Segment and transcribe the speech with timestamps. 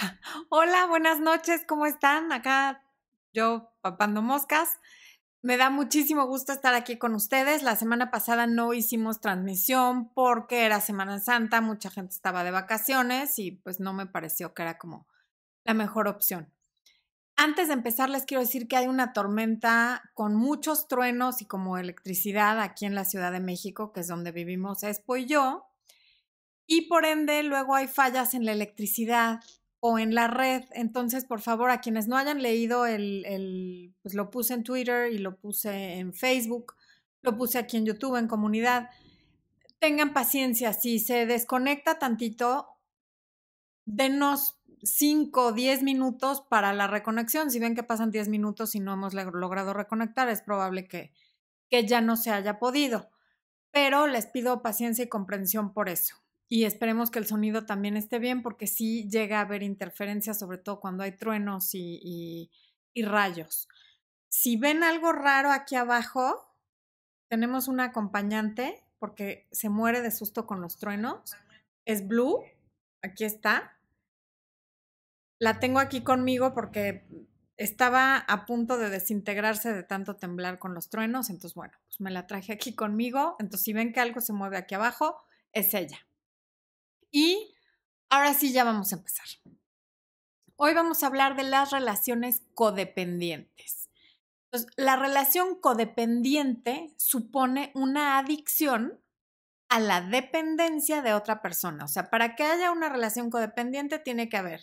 [0.48, 2.32] Hola, buenas noches, ¿cómo están?
[2.32, 2.82] Acá
[3.32, 4.80] yo papando moscas.
[5.42, 7.62] Me da muchísimo gusto estar aquí con ustedes.
[7.62, 13.38] La semana pasada no hicimos transmisión porque era Semana Santa, mucha gente estaba de vacaciones
[13.38, 15.06] y pues no me pareció que era como
[15.64, 16.52] la mejor opción.
[17.36, 21.78] Antes de empezar, les quiero decir que hay una tormenta con muchos truenos y como
[21.78, 25.66] electricidad aquí en la Ciudad de México, que es donde vivimos Espo y yo.
[26.66, 29.40] Y por ende, luego hay fallas en la electricidad
[29.80, 30.64] o en la red.
[30.72, 35.18] Entonces, por favor, a quienes no hayan leído el, pues lo puse en Twitter y
[35.18, 36.74] lo puse en Facebook,
[37.22, 38.90] lo puse aquí en YouTube, en comunidad.
[39.78, 42.68] Tengan paciencia, si se desconecta tantito,
[43.86, 47.50] denos 5 o 10 minutos para la reconexión.
[47.50, 51.12] Si ven que pasan 10 minutos y no hemos logrado reconectar, es probable que,
[51.70, 53.10] que ya no se haya podido.
[53.70, 56.19] Pero les pido paciencia y comprensión por eso
[56.52, 60.58] y esperemos que el sonido también esté bien porque sí llega a haber interferencias, sobre
[60.58, 62.50] todo cuando hay truenos y,
[62.96, 63.68] rayos.
[64.28, 66.52] Si ven algo raro aquí abajo,
[67.28, 71.36] tenemos una acompañante porque se muere de susto con los truenos.
[71.84, 72.42] Es Blue,
[73.00, 73.78] aquí está.
[75.38, 77.06] La tengo aquí conmigo porque
[77.58, 82.10] estaba a punto de desintegrarse de tanto temblar con los truenos, entonces bueno, pues me
[82.10, 83.36] la traje aquí conmigo.
[83.38, 86.09] Entonces si ven que algo se mueve aquí abajo, es ella.
[87.10, 87.54] Y
[88.08, 89.26] ahora sí, ya vamos a empezar.
[90.56, 93.88] Hoy vamos a hablar de las relaciones codependientes.
[94.44, 99.00] Entonces, la relación codependiente supone una adicción
[99.68, 101.84] a la dependencia de otra persona.
[101.84, 104.60] O sea, para que haya una relación codependiente tiene que haber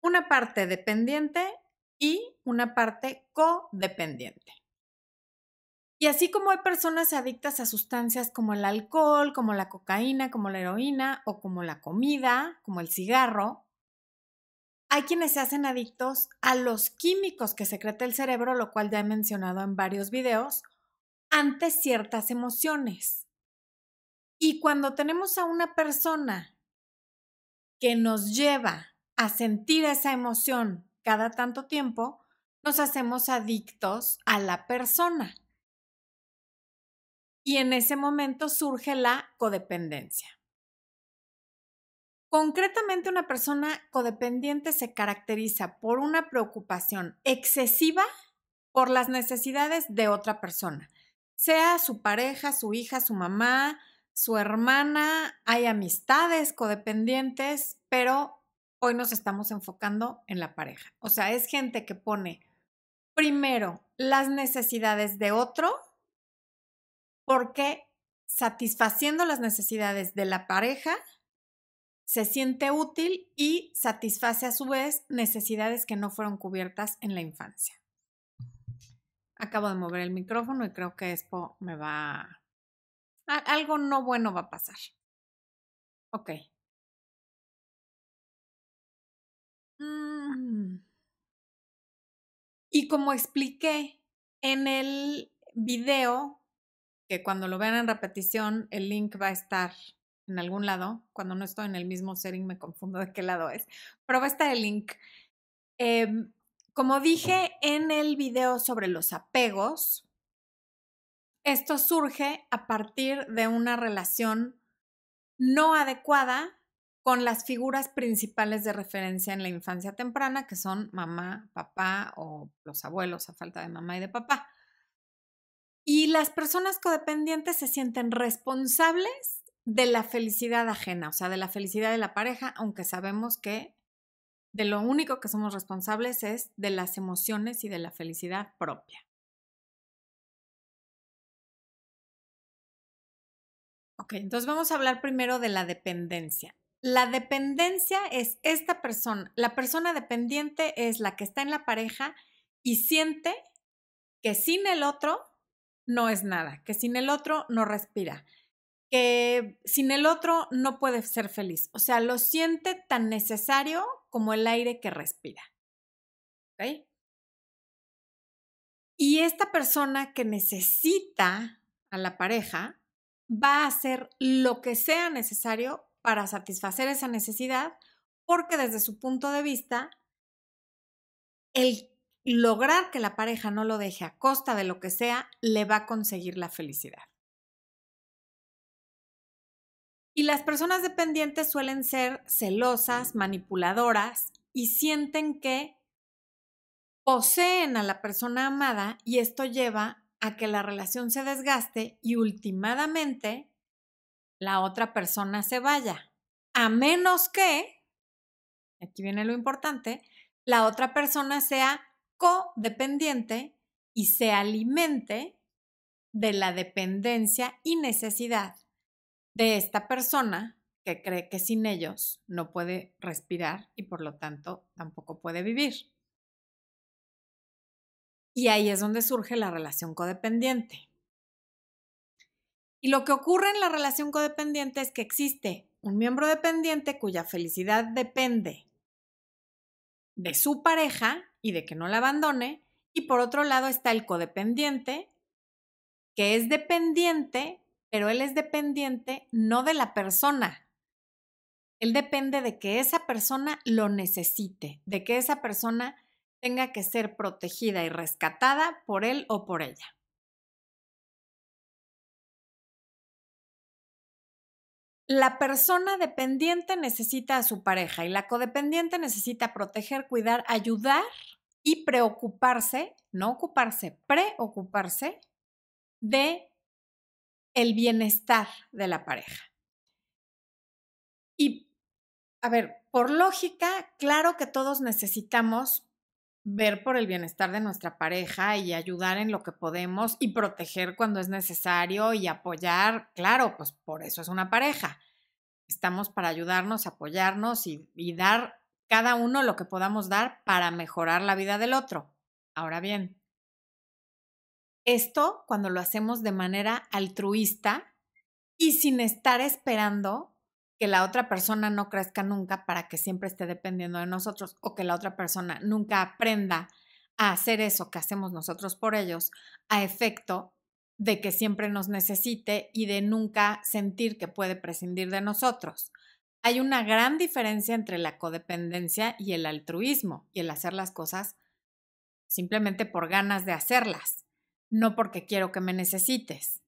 [0.00, 1.46] una parte dependiente
[1.98, 4.63] y una parte codependiente.
[6.04, 10.50] Y así como hay personas adictas a sustancias como el alcohol, como la cocaína, como
[10.50, 13.64] la heroína o como la comida, como el cigarro,
[14.90, 19.00] hay quienes se hacen adictos a los químicos que secreta el cerebro, lo cual ya
[19.00, 20.62] he mencionado en varios videos,
[21.30, 23.26] ante ciertas emociones.
[24.38, 26.54] Y cuando tenemos a una persona
[27.80, 32.20] que nos lleva a sentir esa emoción cada tanto tiempo,
[32.62, 35.34] nos hacemos adictos a la persona
[37.44, 40.28] y en ese momento surge la codependencia.
[42.30, 48.02] Concretamente, una persona codependiente se caracteriza por una preocupación excesiva
[48.72, 50.90] por las necesidades de otra persona,
[51.36, 53.78] sea su pareja, su hija, su mamá,
[54.12, 58.42] su hermana, hay amistades codependientes, pero
[58.80, 60.92] hoy nos estamos enfocando en la pareja.
[60.98, 62.40] O sea, es gente que pone
[63.14, 65.72] primero las necesidades de otro
[67.24, 67.88] porque
[68.26, 70.94] satisfaciendo las necesidades de la pareja,
[72.04, 77.20] se siente útil y satisface a su vez necesidades que no fueron cubiertas en la
[77.20, 77.74] infancia.
[79.36, 82.40] Acabo de mover el micrófono y creo que esto me va...
[83.26, 84.76] Algo no bueno va a pasar.
[86.10, 86.30] Ok.
[89.78, 90.78] Mm.
[92.70, 94.00] Y como expliqué
[94.42, 96.43] en el video
[97.22, 99.72] cuando lo vean en repetición, el link va a estar
[100.26, 101.02] en algún lado.
[101.12, 103.66] Cuando no estoy en el mismo setting me confundo de qué lado es,
[104.06, 104.92] pero va a estar el link.
[105.78, 106.32] Em,
[106.72, 110.08] como dije en el video sobre los apegos,
[111.44, 114.58] esto surge a partir de una relación
[115.38, 116.58] no adecuada
[117.02, 122.50] con las figuras principales de referencia en la infancia temprana, que son mamá, papá o
[122.64, 124.48] los abuelos a falta de mamá y de papá.
[126.14, 131.90] Las personas codependientes se sienten responsables de la felicidad ajena, o sea, de la felicidad
[131.90, 133.74] de la pareja, aunque sabemos que
[134.52, 139.00] de lo único que somos responsables es de las emociones y de la felicidad propia.
[143.98, 146.54] Ok, entonces vamos a hablar primero de la dependencia.
[146.80, 152.14] La dependencia es esta persona, la persona dependiente es la que está en la pareja
[152.62, 153.34] y siente
[154.22, 155.33] que sin el otro
[155.86, 158.24] no es nada, que sin el otro no respira,
[158.90, 161.70] que sin el otro no puede ser feliz.
[161.72, 165.42] O sea, lo siente tan necesario como el aire que respira.
[166.52, 166.86] ¿Ok?
[168.96, 171.60] Y esta persona que necesita
[171.90, 172.80] a la pareja
[173.30, 177.78] va a hacer lo que sea necesario para satisfacer esa necesidad,
[178.24, 179.90] porque desde su punto de vista,
[181.54, 181.90] el
[182.32, 185.76] lograr que la pareja no lo deje a costa de lo que sea, le va
[185.76, 187.02] a conseguir la felicidad.
[190.16, 195.76] Y las personas dependientes suelen ser celosas, manipuladoras y sienten que
[197.04, 202.16] poseen a la persona amada y esto lleva a que la relación se desgaste y
[202.16, 203.50] últimamente
[204.38, 206.10] la otra persona se vaya.
[206.54, 207.82] A menos que,
[208.80, 210.00] aquí viene lo importante,
[210.44, 211.82] la otra persona sea
[212.24, 213.54] codependiente
[213.92, 215.38] y se alimente
[216.12, 218.56] de la dependencia y necesidad
[219.34, 224.66] de esta persona que cree que sin ellos no puede respirar y por lo tanto
[224.74, 225.92] tampoco puede vivir.
[228.34, 230.90] Y ahí es donde surge la relación codependiente.
[232.80, 237.24] Y lo que ocurre en la relación codependiente es que existe un miembro dependiente cuya
[237.24, 238.66] felicidad depende
[240.16, 242.64] de su pareja y de que no la abandone.
[242.94, 245.10] Y por otro lado está el codependiente,
[246.16, 247.60] que es dependiente,
[247.90, 250.66] pero él es dependiente no de la persona.
[251.80, 255.96] Él depende de que esa persona lo necesite, de que esa persona
[256.40, 259.94] tenga que ser protegida y rescatada por él o por ella.
[265.06, 271.02] La persona dependiente necesita a su pareja y la codependiente necesita proteger, cuidar, ayudar
[271.64, 275.20] y preocuparse, no ocuparse, preocuparse
[276.00, 276.48] de
[277.54, 279.42] el bienestar de la pareja.
[281.36, 281.70] Y,
[282.42, 285.88] a ver, por lógica, claro que todos necesitamos
[286.44, 290.94] ver por el bienestar de nuestra pareja y ayudar en lo que podemos y proteger
[290.94, 295.00] cuando es necesario y apoyar, claro, pues por eso es una pareja.
[295.66, 301.34] Estamos para ayudarnos, apoyarnos y, dar cada uno lo que podamos dar para mejorar la
[301.34, 302.12] vida del otro.
[302.54, 303.20] Ahora bien,
[304.84, 307.94] esto cuando lo hacemos de manera altruista
[308.56, 310.34] y sin estar esperando
[310.78, 314.74] que la otra persona no crezca nunca para que siempre esté dependiendo de nosotros o
[314.74, 316.68] que la otra persona nunca aprenda
[317.16, 319.30] a hacer eso que hacemos nosotros por ellos
[319.68, 320.52] a efecto
[320.98, 325.92] de que siempre nos necesite y de nunca sentir que puede prescindir de nosotros.
[326.46, 331.36] Hay una gran diferencia entre la codependencia y el altruismo y el hacer las cosas
[332.26, 334.26] simplemente por ganas de hacerlas,
[334.68, 336.62] no porque quiero que me necesites.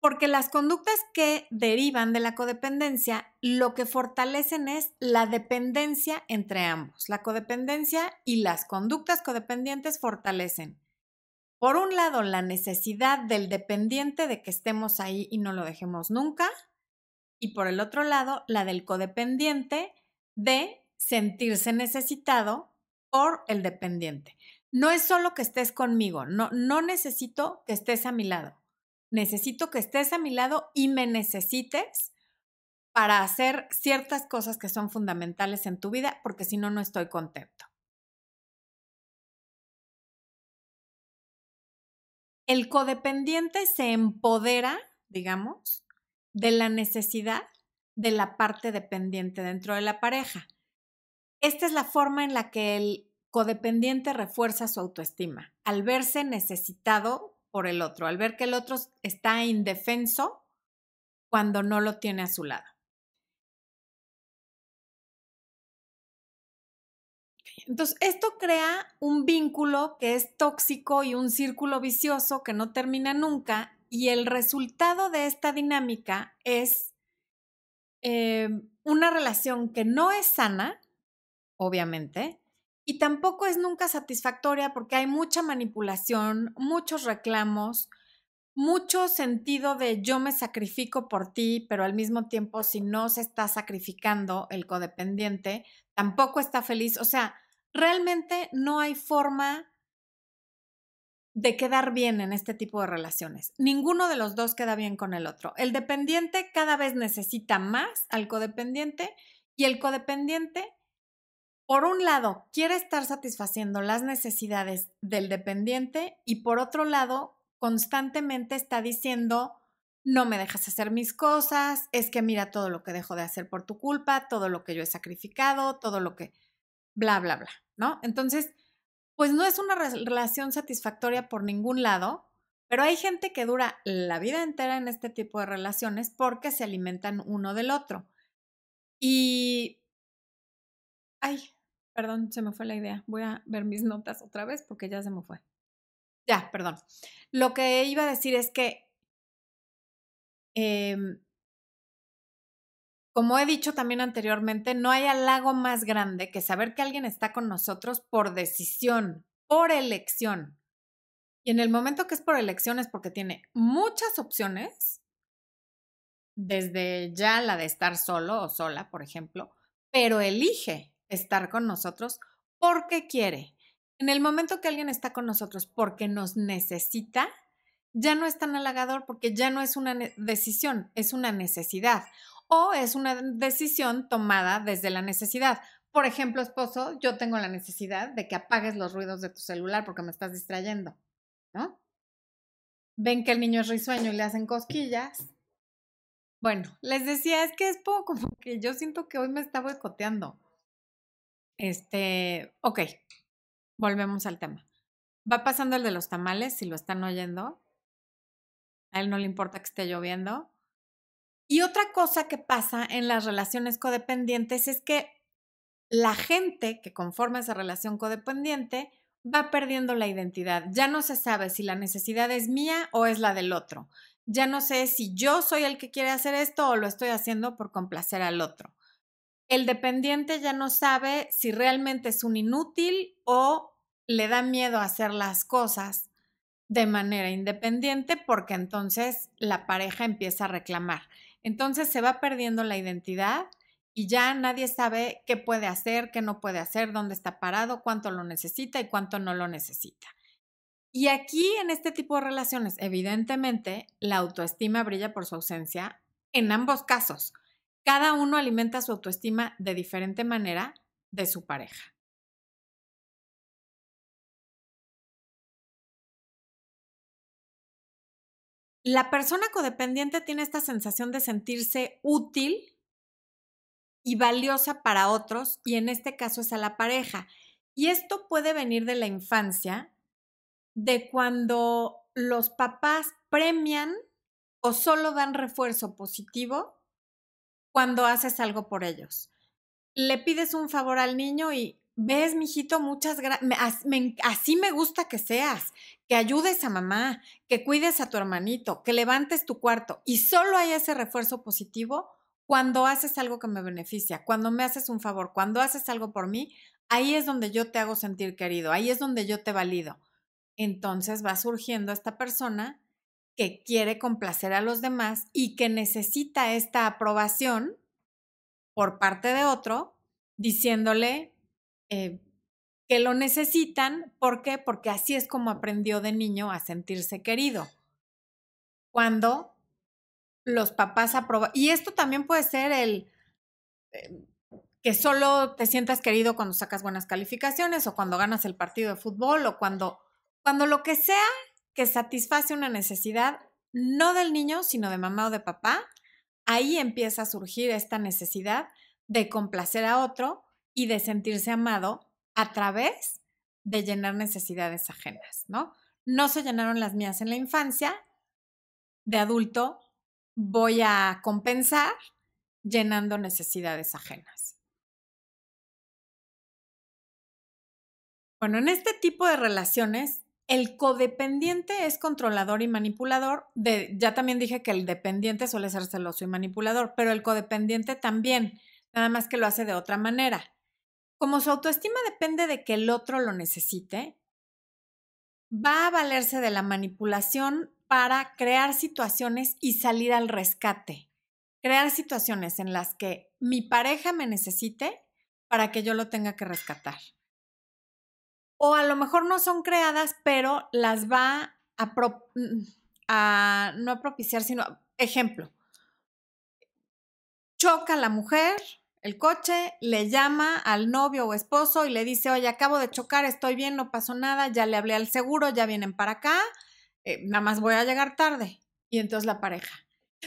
[0.00, 6.60] Porque las conductas que derivan de la codependencia lo que fortalecen es la dependencia entre
[6.60, 7.08] ambos.
[7.08, 10.78] La codependencia y las conductas codependientes fortalecen,
[11.58, 16.08] por un lado, la necesidad del dependiente de que estemos ahí y no lo dejemos
[16.08, 16.48] nunca.
[17.38, 19.94] Y por el otro lado, la del codependiente
[20.34, 22.74] de sentirse necesitado
[23.10, 24.36] por el dependiente.
[24.70, 28.58] No es solo que estés conmigo, no, no necesito que estés a mi lado
[29.10, 32.12] necesito que estés a mi lado y me necesites
[32.92, 37.08] para hacer ciertas cosas que son fundamentales en tu vida, porque si no, no estoy
[37.08, 37.66] contento.
[42.46, 45.84] El codependiente se empodera, digamos,
[46.32, 47.42] de la necesidad
[47.96, 50.46] de la parte dependiente dentro de la pareja.
[51.40, 57.36] Esta es la forma en la que el codependiente refuerza su autoestima, al verse necesitado
[57.50, 60.44] por el otro, al ver que el otro está indefenso
[61.28, 62.64] cuando no lo tiene a su lado.
[67.66, 73.12] Entonces, esto crea un vínculo que es tóxico y un círculo vicioso que no termina
[73.12, 76.94] nunca y el resultado de esta dinámica es
[78.02, 78.48] eh,
[78.84, 80.80] una relación que no es sana,
[81.56, 82.40] obviamente,
[82.84, 87.90] y tampoco es nunca satisfactoria porque hay mucha manipulación, muchos reclamos,
[88.54, 93.20] mucho sentido de yo me sacrifico por ti, pero al mismo tiempo si no se
[93.20, 95.64] está sacrificando el codependiente,
[95.94, 96.98] tampoco está feliz.
[96.98, 97.34] O sea,
[97.72, 99.70] realmente no hay forma
[101.40, 103.52] de quedar bien en este tipo de relaciones.
[103.58, 105.54] Ninguno de los dos queda bien con el otro.
[105.56, 109.14] El dependiente cada vez necesita más al codependiente
[109.54, 110.66] y el codependiente
[111.64, 118.54] por un lado, quiere estar satisfaciendo las necesidades del dependiente y por otro lado, constantemente
[118.54, 119.52] está diciendo,
[120.02, 123.50] no me dejas hacer mis cosas, es que mira todo lo que dejo de hacer
[123.50, 126.32] por tu culpa, todo lo que yo he sacrificado, todo lo que,
[126.94, 128.00] bla, bla, bla, ¿no?
[128.02, 128.50] Entonces,
[129.18, 132.30] pues no es una relación satisfactoria por ningún lado,
[132.68, 136.62] pero hay gente que dura la vida entera en este tipo de relaciones porque se
[136.62, 138.06] alimentan uno del otro.
[139.00, 139.82] Y...
[141.20, 141.52] Ay,
[141.98, 143.02] Perdón, se me fue la idea.
[143.08, 145.40] Voy a ver mis notas otra vez porque ya se me fue.
[146.28, 146.76] Ya, perdón.
[147.32, 148.88] Lo que iba a decir es que
[150.54, 151.20] em,
[153.18, 157.32] como he dicho también anteriormente, no hay halago más grande que saber que alguien está
[157.32, 160.56] con nosotros por decisión, por elección.
[161.42, 165.02] Y en el momento que es por elección es porque tiene muchas opciones,
[166.36, 169.50] desde ya la de estar solo o sola, por ejemplo,
[169.90, 172.20] pero elige estar con nosotros
[172.60, 173.56] porque quiere.
[173.98, 177.28] En el momento que alguien está con nosotros porque nos necesita,
[177.92, 182.04] ya no es tan halagador porque ya no es una decisión, es una necesidad
[182.48, 185.60] o es una decisión tomada desde la necesidad.
[185.92, 189.84] Por ejemplo, esposo, yo tengo la necesidad de que apagues los ruidos de tu celular
[189.84, 190.96] porque me estás distrayendo,
[191.52, 191.78] ¿no?
[192.96, 195.28] Ven que el niño es risueño y le hacen cosquillas.
[196.40, 199.60] Bueno, les decía, es que es poco como que yo siento que hoy me está
[199.60, 200.38] boicoteando.
[201.58, 202.80] Este, ok,
[203.76, 204.66] volvemos al tema.
[205.30, 207.60] Va pasando el de los tamales, si lo están oyendo.
[208.92, 210.50] A él no le importa que esté lloviendo.
[211.48, 215.10] Y otra cosa que pasa en las relaciones codependientes es que
[215.88, 218.92] la gente que conforma esa relación codependiente
[219.24, 220.64] va perdiendo la identidad.
[220.70, 223.88] Ya no se sabe si la necesidad es mía o es la del otro.
[224.26, 227.56] Ya no sé si yo soy el que quiere hacer esto o lo estoy haciendo
[227.56, 228.74] por complacer al otro.
[229.48, 233.74] El dependiente ya no sabe si realmente es un inútil o
[234.06, 236.10] le da miedo hacer las cosas
[236.68, 241.02] de manera independiente porque entonces la pareja empieza a reclamar.
[241.48, 243.46] Entonces se va perdiendo la identidad
[243.94, 248.10] y ya nadie sabe qué puede hacer, qué no puede hacer, dónde está parado, cuánto
[248.10, 250.08] lo necesita y cuánto no lo necesita.
[250.92, 256.02] Y aquí en este tipo de relaciones, evidentemente, la autoestima brilla por su ausencia
[256.34, 257.32] en ambos casos.
[257.82, 260.74] Cada uno alimenta su autoestima de diferente manera
[261.12, 261.94] de su pareja.
[268.90, 272.74] La persona codependiente tiene esta sensación de sentirse útil
[274.02, 277.28] y valiosa para otros, y en este caso es a la pareja.
[277.74, 279.92] Y esto puede venir de la infancia,
[280.72, 283.94] de cuando los papás premian
[284.60, 286.80] o solo dan refuerzo positivo
[287.72, 289.30] cuando haces algo por ellos.
[289.92, 293.50] Le pides un favor al niño y ves, mijito, muchas gracias.
[294.22, 295.72] Así me gusta que seas,
[296.08, 300.00] que ayudes a mamá, que cuides a tu hermanito, que levantes tu cuarto.
[300.04, 302.08] Y solo hay ese refuerzo positivo
[302.46, 306.28] cuando haces algo que me beneficia, cuando me haces un favor, cuando haces algo por
[306.28, 306.54] mí.
[306.88, 309.98] Ahí es donde yo te hago sentir querido, ahí es donde yo te valido.
[310.56, 312.80] Entonces va surgiendo esta persona
[313.36, 317.76] que quiere complacer a los demás y que necesita esta aprobación
[318.72, 319.96] por parte de otro,
[320.36, 321.34] diciéndole,
[321.90, 322.20] eh,
[322.88, 324.12] que lo necesitan.
[324.18, 324.58] ¿Por qué?
[324.58, 327.68] Porque así es como aprendió de niño a sentirse querido.
[328.90, 329.54] Cuando
[330.44, 333.12] los papás aprueban, y esto también puede ser el
[333.92, 334.24] eh,
[334.82, 339.00] que solo te sientas querido cuando sacas buenas calificaciones o cuando ganas el partido de
[339.00, 340.00] fútbol o cuando,
[340.42, 341.24] cuando lo que sea
[341.74, 343.40] que satisface una necesidad,
[343.72, 345.84] no del niño, sino de mamá o de papá,
[346.46, 348.68] ahí empieza a surgir esta necesidad
[349.06, 350.47] de complacer a otro
[350.78, 353.20] y de sentirse amado a través
[353.64, 355.74] de llenar necesidades ajenas, ¿no?
[356.06, 357.96] No se llenaron las mías en la infancia,
[359.04, 359.80] de adulto
[360.36, 361.92] voy a compensar
[362.62, 364.56] llenando necesidades ajenas.
[368.38, 373.48] Bueno, en este tipo de relaciones, el codependiente es controlador y manipulador.
[373.56, 377.96] De, ya también dije que el dependiente suele ser celoso y manipulador, pero el codependiente
[377.96, 378.60] también,
[378.92, 380.52] nada más que lo hace de otra manera
[381.18, 384.16] como su autoestima depende de que el otro lo necesite,
[385.52, 391.10] va a valerse de la manipulación para crear situaciones y salir al rescate.
[391.62, 395.02] Crear situaciones en las que mi pareja me necesite
[395.48, 396.98] para que yo lo tenga que rescatar.
[398.58, 402.62] O a lo mejor no son creadas, pero las va a, mm,
[403.08, 404.64] a no a propiciar, sino,
[404.98, 405.52] ejemplo,
[407.56, 408.60] choca la mujer,
[409.02, 413.24] el coche, le llama al novio o esposo y le dice, oye, acabo de chocar,
[413.24, 416.38] estoy bien, no pasó nada, ya le hablé al seguro, ya vienen para acá,
[417.04, 418.60] eh, nada más voy a llegar tarde.
[418.90, 419.86] Y entonces la pareja,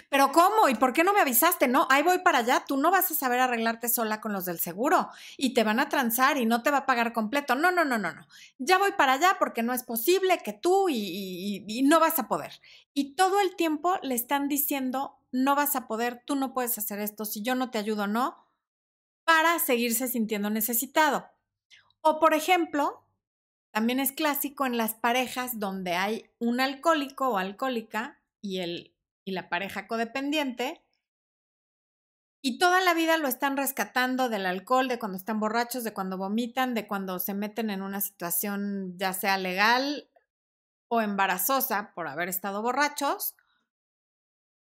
[0.09, 0.69] pero ¿cómo?
[0.69, 1.67] ¿Y por qué no me avisaste?
[1.67, 4.59] No, ahí voy para allá, tú no vas a saber arreglarte sola con los del
[4.59, 7.55] seguro y te van a transar y no te va a pagar completo.
[7.55, 8.27] No, no, no, no, no.
[8.57, 12.29] Ya voy para allá porque no es posible que tú y, y no vas a
[12.29, 12.53] poder.
[12.93, 16.99] Y todo el tiempo le están diciendo, no vas a poder, tú no puedes hacer
[16.99, 18.50] esto, si yo no te ayudo, no
[19.31, 21.25] para seguirse sintiendo necesitado.
[22.01, 23.07] O por ejemplo,
[23.71, 29.31] también es clásico en las parejas donde hay un alcohólico o alcohólica y, el, y
[29.31, 30.83] la pareja codependiente,
[32.41, 36.17] y toda la vida lo están rescatando del alcohol, de cuando están borrachos, de cuando
[36.17, 40.09] vomitan, de cuando se meten en una situación ya sea legal
[40.89, 43.38] o embarazosa por haber estado borrachos.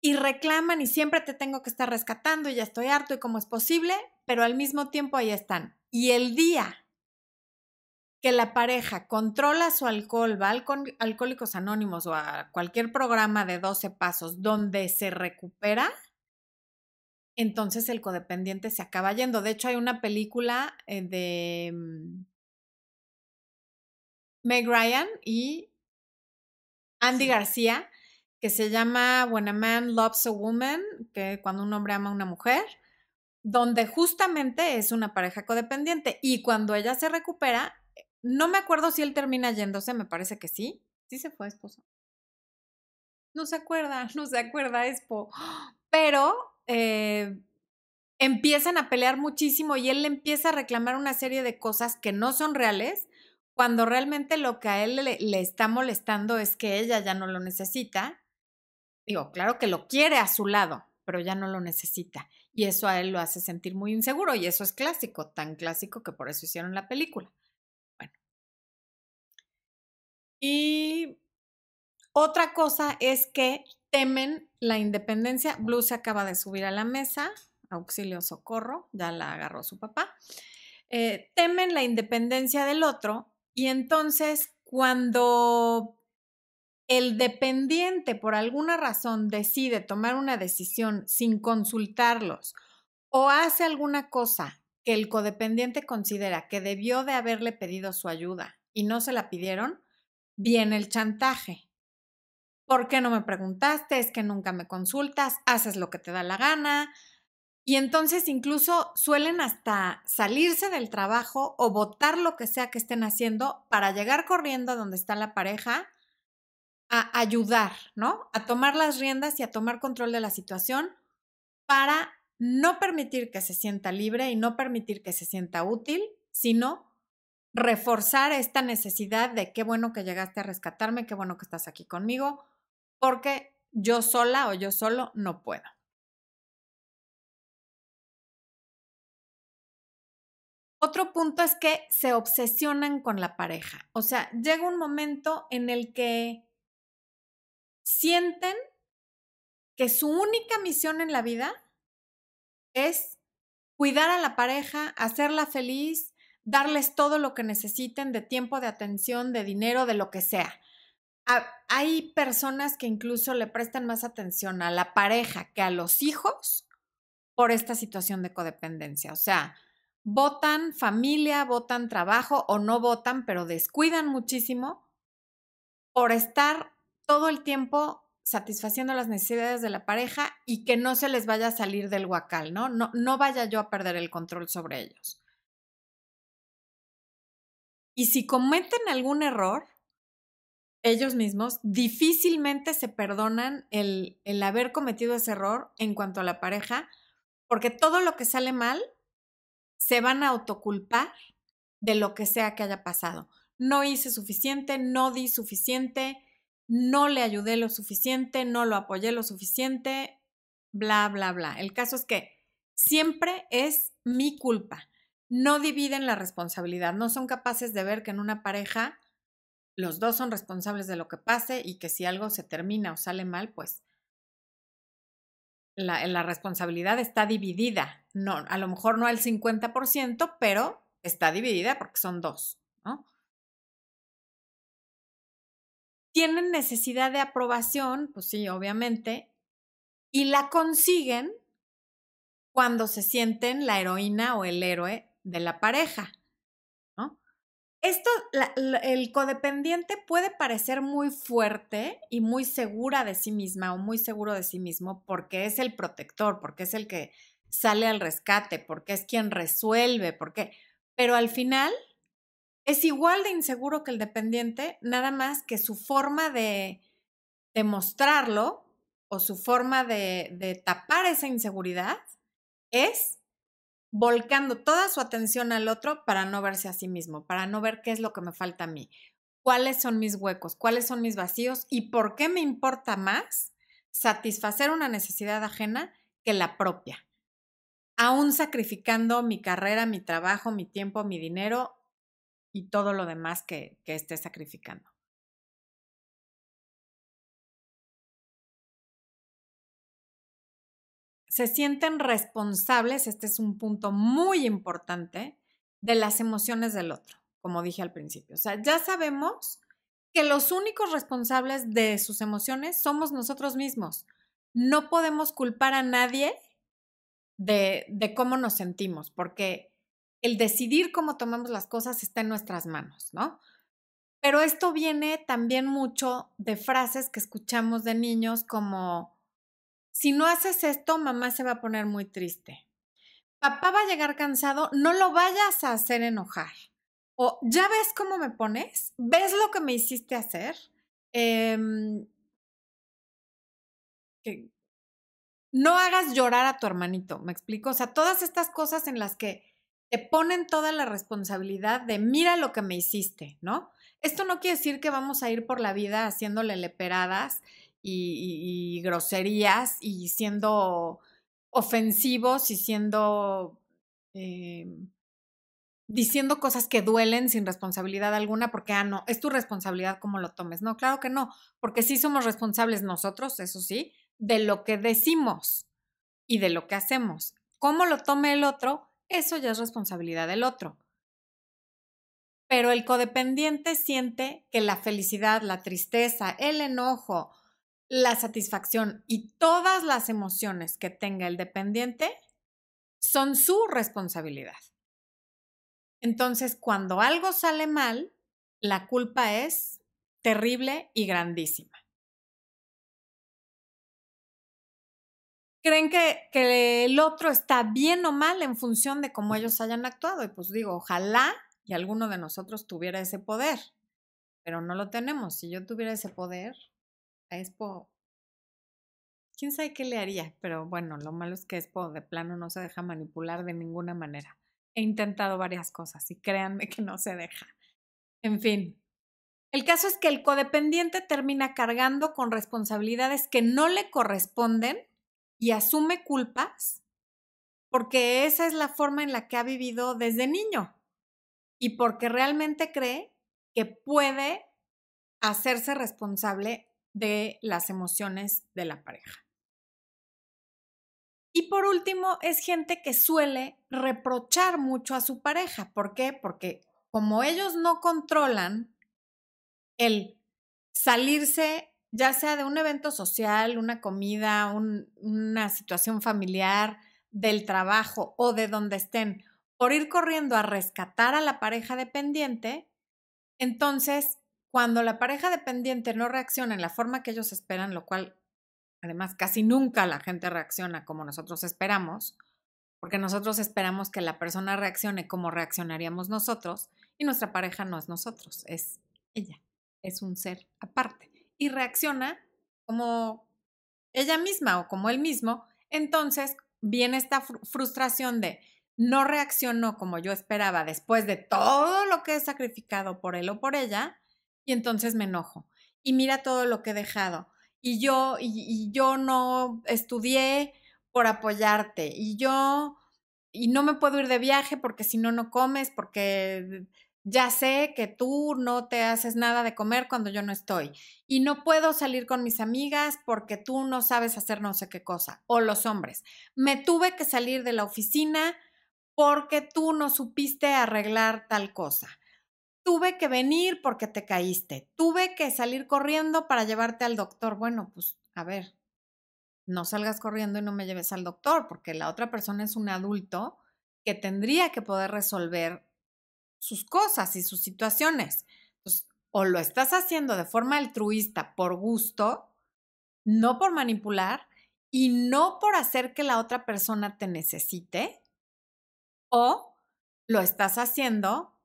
[0.01, 3.39] Y reclaman y siempre te tengo que estar rescatando y ya estoy harto y cómo
[3.39, 3.95] es posible,
[4.27, 5.79] pero al mismo tiempo ahí están.
[5.91, 6.85] Y el día
[8.21, 10.65] que la pareja controla su alcohol, va a
[10.99, 15.91] Alcohólicos Anónimos o a cualquier programa de 12 pasos donde se recupera,
[17.37, 19.43] entonces el codependiente se acaba yendo.
[19.43, 22.25] De hecho, hay una película eh, de mm,
[24.43, 25.71] Meg Ryan y
[27.01, 27.89] Andy García
[28.41, 32.13] que se llama When a Man Loves a Woman, que cuando un hombre ama a
[32.13, 32.65] una mujer,
[33.49, 37.77] donde justamente es una pareja codependiente y cuando ella se recupera,
[38.21, 40.83] no me acuerdo si él termina yéndose, me parece que sí.
[41.09, 41.81] Sí se fue esposo.
[43.35, 45.31] No se acuerda, no se acuerda, Espo.
[45.91, 46.35] Pero
[46.67, 47.39] eh,
[48.19, 52.11] empiezan a pelear muchísimo y él le empieza a reclamar una serie de cosas que
[52.11, 53.07] no son reales,
[53.55, 57.29] cuando realmente lo que a él le, le, está molestando es que ella ya no
[57.29, 58.21] lo necesita.
[59.07, 62.29] Digo, claro que lo quiere a su lado, pero ya no lo necesita.
[62.57, 66.03] Y eso a él lo hace sentir muy inseguro y eso es clásico, tan clásico
[66.03, 67.31] que por eso hicieron la película.
[67.99, 68.13] Bueno.
[70.41, 71.19] Y
[72.13, 75.57] otra cosa es que temen la independencia.
[75.61, 77.31] Blue se acaba de subir a la mesa,
[77.69, 80.17] auxilio, socorro, ya la agarró su papá.
[80.89, 85.99] Eh, temen la independencia del otro y entonces cuando
[86.89, 92.55] el dependiente por alguna razón decide tomar una decisión sin consultarlos
[93.09, 98.59] o hace alguna cosa que el codependiente considera que debió de haberle pedido su ayuda
[98.73, 99.83] y no se la pidieron,
[100.37, 101.69] viene el chantaje.
[102.67, 103.99] ¿Por qué no me preguntaste?
[103.99, 106.93] Es que nunca me consultas, haces lo que te da la gana.
[107.65, 113.03] Y entonces incluso suelen hasta salirse del trabajo o votar lo que sea que estén
[113.03, 115.89] haciendo para llegar corriendo a donde está la pareja
[116.89, 118.29] a ayudar, ¿no?
[118.33, 120.91] A tomar las riendas y a tomar control de la situación
[121.67, 126.93] para no permitir que se sienta libre y no permitir que se sienta útil, sino
[127.55, 131.87] reforzar esta necesidad de qué bueno que llegaste a rescatarme, qué bueno que estás aquí
[131.87, 132.45] conmigo,
[132.99, 135.65] porque yo sola o yo solo no puedo.
[140.79, 143.89] Otro punto es que se obsesionan con la pareja.
[143.93, 146.46] O sea, llega un momento en el que
[147.87, 148.55] sienten
[149.77, 151.53] que su única misión en la vida
[152.75, 153.19] es
[153.77, 159.33] cuidar a la pareja, hacerla feliz, darles todo lo que necesiten de tiempo, de atención,
[159.33, 160.61] de dinero, de lo que sea
[161.69, 166.69] hay personas que incluso le prestan más atención a la pareja que a los hijos
[167.35, 169.13] por esta situación de codependencia.
[169.13, 169.57] O sea,
[170.05, 174.89] votan familia, votan trabajo o no votan, pero descuidan muchísimo
[175.93, 176.76] por estar
[177.07, 181.49] todo el tiempo satisfaciendo las necesidades de la pareja y que no se les vaya
[181.49, 182.69] a salir del huacal, ¿no?
[182.69, 185.23] No, no vaya yo a perder el control sobre ellos.
[187.95, 189.69] Y si cometen algún error,
[190.83, 196.41] ellos mismos difícilmente se perdonan el, el haber cometido ese error en cuanto a la
[196.41, 196.89] pareja,
[197.47, 198.83] porque todo lo que sale mal
[199.79, 201.13] se van a autoculpar
[201.81, 203.29] de lo que sea que haya pasado.
[203.57, 206.23] No hice suficiente, no di suficiente,
[206.69, 210.21] no le ayudé lo suficiente, no lo apoyé lo suficiente,
[210.73, 211.61] bla, bla, bla.
[211.61, 212.31] El caso es que
[212.75, 214.89] siempre es mi culpa.
[215.29, 219.01] No dividen la responsabilidad, no son capaces de ver que en una pareja
[219.77, 222.97] los dos son responsables de lo que pase y que si algo se termina o
[222.97, 223.83] sale mal, pues
[225.75, 228.05] la, la responsabilidad está dividida.
[228.15, 233.07] No, a lo mejor no al 50%, pero está dividida porque son dos, ¿no?
[236.17, 239.31] Tienen necesidad de aprobación, pues sí, obviamente,
[240.11, 241.31] y la consiguen
[242.53, 246.13] cuando se sienten la heroína o el héroe de la pareja
[247.89, 248.11] esto,
[248.83, 254.33] el codependiente puede parecer muy fuerte y muy segura de sí misma o muy seguro
[254.33, 257.13] de sí mismo porque es el protector, porque es el que
[257.49, 260.53] sale al rescate, porque es quien resuelve, porque,
[260.97, 261.73] pero al final
[262.67, 266.83] es igual de inseguro que el dependiente, nada más que su forma de,
[267.57, 268.67] demostrarlo
[269.09, 271.97] o su forma de, de tapar esa inseguridad
[272.71, 273.19] es
[273.91, 277.81] volcando toda su atención al otro para no verse a sí mismo, para no ver
[277.81, 278.91] qué es lo que me falta a mí,
[279.43, 283.55] cuáles son mis huecos, cuáles son mis vacíos y por qué me importa más
[283.91, 287.07] satisfacer una necesidad ajena que la propia.
[287.99, 291.76] aún sacrificando mi carrera, mi trabajo, mi tiempo, mi dinero
[292.57, 294.91] y todo lo demás que, que esté sacrificando.
[301.29, 305.37] Se sienten responsables, este es un punto muy importante,
[305.83, 308.37] de las emociones del otro, como dije al principio.
[308.37, 309.61] O sea, ya sabemos
[310.15, 314.07] que los únicos responsables de sus emociones somos nosotros mismos.
[314.55, 316.35] No podemos culpar a nadie
[317.37, 319.76] de, de cómo nos sentimos, porque
[320.27, 323.41] el decidir cómo tomamos las cosas está en nuestras manos, ¿no?
[324.21, 329.17] Pero esto viene también mucho de frases que escuchamos de niños como,
[329.93, 332.67] si no haces esto, mamá se va a poner muy triste.
[333.39, 336.53] Papá va a llegar cansado, no lo vayas a hacer enojar.
[337.15, 338.95] O, ¿ya ves cómo me pones?
[338.99, 340.57] ¿Ves lo que me hiciste hacer?
[341.13, 342.05] Em,
[344.25, 344.51] que,
[345.53, 347.71] no hagas llorar a tu hermanito, ¿me explico?
[347.71, 349.56] O sea, todas estas cosas en las que
[349.91, 353.71] te ponen toda la responsabilidad de mira lo que me hiciste, ¿no?
[354.03, 357.43] Esto no quiere decir que vamos a ir por la vida haciéndole leperadas
[357.83, 360.99] y, groserías y siendo
[361.51, 363.59] ofensivos y siendo...
[364.15, 364.67] Eh,
[365.89, 370.33] diciendo cosas que duelen sin responsabilidad alguna, porque, ah, no, es tu responsabilidad cómo lo
[370.33, 370.63] tomes.
[370.63, 375.67] No, claro que no, porque sí somos responsables nosotros, eso sí, de lo que decimos
[376.27, 377.35] y de lo que hacemos.
[377.59, 380.79] Cómo lo tome el otro, eso ya es responsabilidad del otro.
[382.49, 387.35] Pero el codependiente siente que la felicidad, la tristeza, el enojo,
[387.89, 392.11] la satisfacción y todas las emociones que tenga el dependiente
[392.99, 394.57] son su responsabilidad.
[396.01, 398.13] Entonces, cuando algo sale mal,
[398.61, 399.81] la culpa es
[400.23, 401.86] terrible y grandísima.
[405.67, 409.85] Creen que, que, el otro está bien o mal en función de cómo ellos hayan
[409.85, 410.23] actuado.
[410.23, 413.59] Y pues digo, ojalá y alguno de nosotros tuviera ese poder,
[414.45, 415.37] pero no lo tenemos.
[415.37, 416.55] Si yo tuviera ese poder,
[417.31, 417.91] a Expo,
[419.37, 422.49] quién sabe qué le haría, pero bueno, lo malo es que Expo de plano no
[422.49, 424.39] se deja manipular de ninguna manera.
[424.77, 427.49] He intentado varias cosas y créanme que no se deja.
[428.23, 428.81] En fin,
[429.51, 434.79] el caso es que el codependiente termina cargando con responsabilidades que no le corresponden
[435.39, 436.83] y asume culpas
[437.71, 440.75] porque esa es la forma en la que ha vivido desde niño
[441.59, 443.13] y porque realmente cree
[443.55, 444.47] que puede
[445.21, 449.27] hacerse responsable de las emociones de la pareja.
[451.35, 455.71] Y por último, es gente que suele reprochar mucho a su pareja.
[455.75, 456.15] ¿Por qué?
[456.15, 458.75] Porque como ellos no controlan
[459.77, 460.19] el
[460.73, 464.53] salirse ya sea de un evento social, una comida,
[464.97, 466.79] una situación familiar,
[467.11, 469.25] del trabajo o de donde estén,
[469.57, 472.69] por ir corriendo a rescatar a la pareja dependiente,
[473.39, 474.19] entonces,
[474.51, 478.17] cuando la pareja dependiente no reacciona en la forma que ellos esperan, lo cual
[478.83, 482.19] además casi nunca la gente reacciona como nosotros esperamos,
[482.79, 487.89] porque nosotros esperamos que la persona reaccione como reaccionaríamos nosotros y nuestra pareja no es
[487.89, 488.81] nosotros, es
[489.15, 489.41] ella,
[489.83, 492.19] es un ser aparte y reacciona
[492.65, 493.29] como
[493.93, 498.41] ella misma o como él mismo, entonces viene esta frustración de
[498.77, 503.41] no reaccionó como yo esperaba después de todo lo que he sacrificado por él o
[503.41, 503.99] por ella,
[504.45, 505.47] y entonces me enojo.
[505.83, 507.29] Y mira todo lo que he dejado.
[507.61, 510.53] Y yo, y, y yo no estudié
[510.93, 511.93] por apoyarte.
[511.95, 512.79] Y yo,
[513.33, 516.67] y no me puedo ir de viaje porque si no, no comes, porque
[517.09, 520.73] ya sé que tú no te haces nada de comer cuando yo no estoy
[521.07, 524.83] y no puedo salir con mis amigas porque tú no sabes hacer no sé qué
[524.83, 525.23] cosa.
[525.29, 526.03] O los hombres,
[526.35, 528.35] me tuve que salir de la oficina
[528.97, 531.87] porque tú no supiste arreglar tal cosa.
[532.65, 534.69] Tuve que venir porque te caíste.
[534.75, 537.37] Tuve que salir corriendo para llevarte al doctor.
[537.37, 538.57] Bueno, pues a ver,
[539.47, 542.69] no salgas corriendo y no me lleves al doctor porque la otra persona es un
[542.69, 543.39] adulto
[543.85, 545.66] que tendría que poder resolver
[546.39, 548.25] sus cosas y sus situaciones.
[549.13, 552.35] o lo estás haciendo de forma altruista por gusto,
[553.05, 554.29] no por manipular
[554.71, 558.03] y no por hacer que la otra persona te necesite,
[559.09, 559.57] o
[560.07, 561.37] lo estás haciendo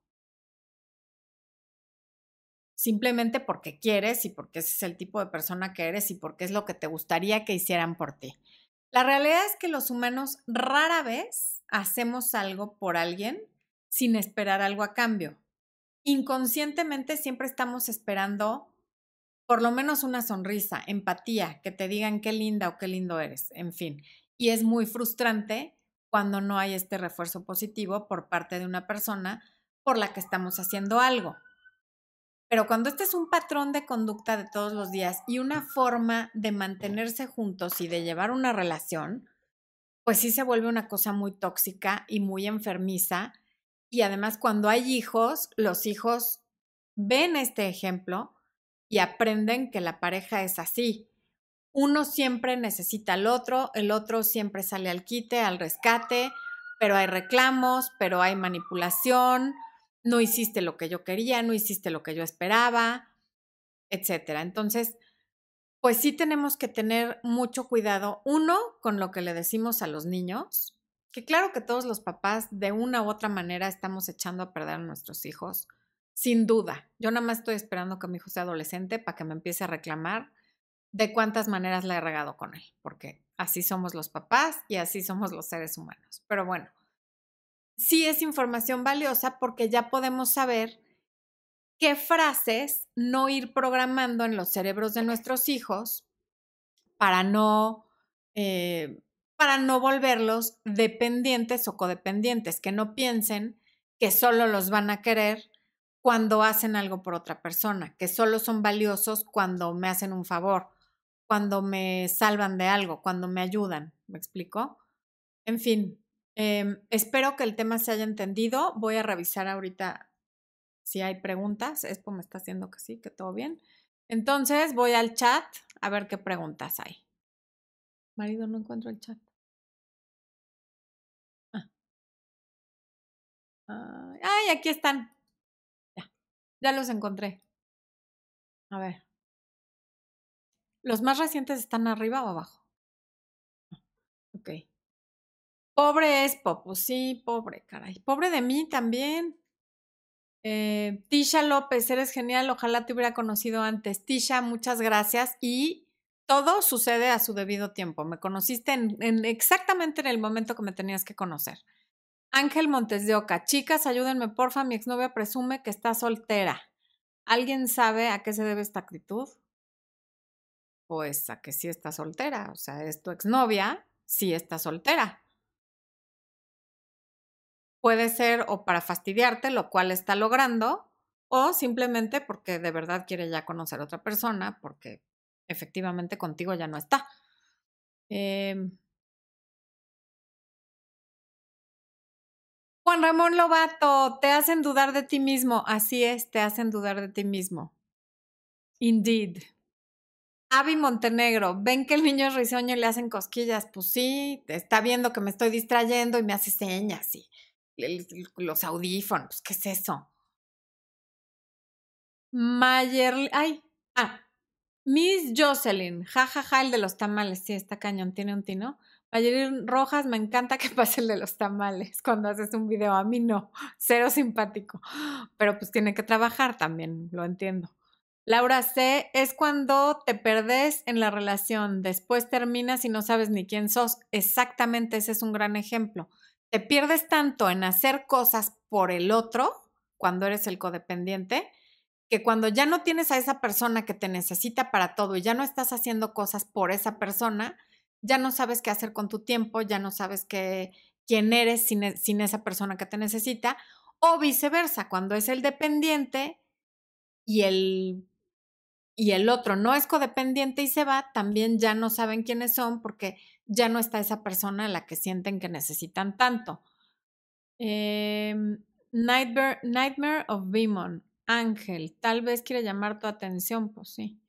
[2.75, 6.45] simplemente porque quieres y porque ese es el tipo de persona que eres y porque
[6.45, 8.39] es lo que te gustaría que hicieran por ti.
[8.91, 13.39] La realidad es que los humanos rara vez hacemos algo por alguien
[13.91, 15.37] sin esperar algo a cambio.
[16.03, 18.73] Inconscientemente siempre estamos esperando
[19.45, 23.51] por lo menos una sonrisa, empatía, que te digan qué linda o qué lindo eres,
[23.51, 24.01] en fin.
[24.37, 25.77] Y es muy frustrante
[26.09, 29.43] cuando no hay este refuerzo positivo por parte de una persona
[29.83, 31.35] por la que estamos haciendo algo.
[32.47, 36.31] Pero cuando este es un patrón de conducta de todos los días y una forma
[36.33, 39.29] de mantenerse juntos y de llevar una relación,
[40.05, 43.33] pues sí se vuelve una cosa muy tóxica y muy enfermiza.
[43.91, 46.39] Y además cuando hay hijos, los hijos
[46.95, 48.33] ven este ejemplo
[48.87, 51.09] y aprenden que la pareja es así.
[51.73, 56.31] Uno siempre necesita al otro, el otro siempre sale al quite, al rescate,
[56.79, 59.53] pero hay reclamos, pero hay manipulación,
[60.03, 63.09] no hiciste lo que yo quería, no hiciste lo que yo esperaba,
[63.89, 64.41] etcétera.
[64.41, 64.95] Entonces,
[65.81, 70.05] pues sí tenemos que tener mucho cuidado, uno, con lo que le decimos a los
[70.05, 70.77] niños,
[71.11, 74.75] que claro que todos los papás de una u otra manera estamos echando a perder
[74.75, 75.67] a nuestros hijos,
[76.13, 76.89] sin duda.
[76.99, 79.67] Yo nada más estoy esperando que mi hijo sea adolescente para que me empiece a
[79.67, 80.31] reclamar
[80.91, 85.01] de cuántas maneras le he regado con él, porque así somos los papás y así
[85.01, 86.23] somos los seres humanos.
[86.27, 86.69] Pero bueno,
[87.77, 90.81] sí es información valiosa porque ya podemos saber
[91.77, 96.05] qué frases no ir programando en los cerebros de nuestros hijos
[96.97, 97.85] para no,
[98.35, 99.01] eh,
[99.41, 103.59] para no volverlos dependientes o codependientes, que no piensen
[103.99, 105.49] que solo los van a querer
[106.03, 110.69] cuando hacen algo por otra persona, que solo son valiosos cuando me hacen un favor,
[111.25, 113.93] cuando me salvan de algo, cuando me ayudan.
[114.05, 114.77] ¿Me explico?
[115.45, 116.01] En fin,
[116.35, 118.73] Em, espero que el tema se haya entendido.
[118.75, 120.09] Voy a revisar ahorita
[120.83, 121.83] si hay preguntas.
[121.83, 123.61] Expo me está haciendo que sí, que todo bien.
[124.07, 125.43] Entonces voy al chat
[125.81, 126.97] a ver qué preguntas hay.
[128.15, 129.17] Marido, no encuentro el chat.
[134.23, 135.15] Ay, aquí están.
[135.95, 136.11] Ya,
[136.61, 137.43] ya los encontré.
[138.69, 139.03] A ver.
[140.83, 142.65] ¿Los más recientes están arriba o abajo?
[144.33, 144.49] Ok.
[145.75, 147.99] Pobre Expo, pues sí, pobre, caray.
[147.99, 149.37] Pobre de mí también.
[150.43, 154.05] Eh, Tisha López, eres genial, ojalá te hubiera conocido antes.
[154.05, 155.37] Tisha, muchas gracias.
[155.39, 155.87] Y
[156.25, 158.05] todo sucede a su debido tiempo.
[158.05, 161.59] Me conociste en, exactamente en el momento que me tenías que conocer.
[162.31, 166.61] Ángel Montes de Oca, chicas, ayúdenme porfa, mi exnovia presume que está soltera.
[167.25, 169.27] ¿Alguien sabe a qué se debe esta actitud?
[170.87, 175.25] Pues a que sí está soltera, o sea, es tu exnovia, sí está soltera.
[177.81, 180.89] Puede ser o para fastidiarte, lo cual está logrando,
[181.27, 185.01] o simplemente porque de verdad quiere ya conocer a otra persona, porque
[185.47, 187.07] efectivamente contigo ya no está.
[188.09, 188.77] Em
[192.83, 195.63] Juan Ramón Lobato, te hacen dudar de ti mismo.
[195.67, 197.73] Así es, te hacen dudar de ti mismo.
[198.79, 199.43] Indeed.
[200.49, 203.67] Avi Montenegro, ven que el niño es risueño y le hacen cosquillas.
[203.71, 207.29] Pues sí, está viendo que me estoy distrayendo y me hace señas, sí
[208.37, 210.09] los audífonos, ¿qué es eso?
[212.31, 213.63] Mayer, ay,
[213.95, 214.21] ah,
[214.85, 218.79] Miss Jocelyn, jajaja, ja, ja, el de los tamales, sí, está cañón, tiene un tino.
[219.11, 223.03] Mayer Rojas, me encanta que pase el de los tamales cuando haces un video, a
[223.03, 224.81] mí no, cero simpático,
[225.37, 227.69] pero pues tiene que trabajar también, lo entiendo.
[228.25, 233.47] Laura C, es cuando te perdes en la relación, después terminas y no sabes ni
[233.47, 233.97] quién sos.
[234.11, 236.07] Exactamente, ese es un gran ejemplo
[236.51, 239.63] te pierdes tanto en hacer cosas por el otro,
[239.97, 241.49] cuando eres el codependiente,
[242.09, 245.33] que cuando ya no tienes a esa persona que te necesita para todo y ya
[245.33, 247.57] no estás haciendo cosas por esa persona,
[248.01, 250.71] ya no sabes qué hacer con tu tiempo, ya no sabes qué,
[251.07, 253.57] quién eres sin, e, sin esa persona que te necesita,
[253.99, 256.39] o viceversa, cuando es el dependiente
[257.25, 258.07] y el
[258.95, 262.81] y el otro no es codependiente y se va, también ya no saben quiénes son
[262.81, 266.61] porque ya no está esa persona a la que sienten que necesitan tanto.
[267.57, 274.19] Em, Nightmare, Nightmare of Vimon, Ángel, tal vez quiere llamar tu atención, pues sí.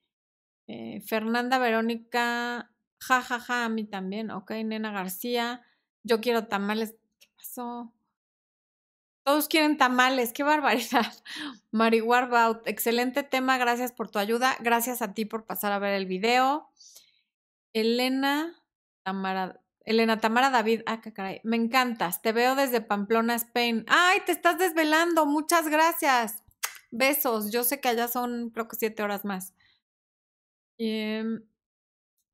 [0.68, 2.71] Eh, Fernanda Verónica,
[3.02, 4.50] jajaja, ja, ja, a mí también, ok.
[4.64, 5.62] Nena García,
[6.02, 6.94] yo quiero tamales.
[7.20, 7.92] ¿Qué pasó?
[9.24, 11.12] Todos quieren tamales, qué barbaridad.
[11.70, 15.94] Mari Warbout, excelente tema, gracias por tu ayuda, gracias a ti por pasar a ver
[15.94, 16.68] el video.
[17.72, 18.52] Elena
[19.04, 23.84] Tamara, Elena Tamara David, ah, caray, me encantas, te veo desde Pamplona, Spain.
[23.88, 26.42] Ay, te estás desvelando, muchas gracias.
[26.90, 29.54] Besos, yo sé que allá son creo que siete horas más.
[30.78, 31.42] Em,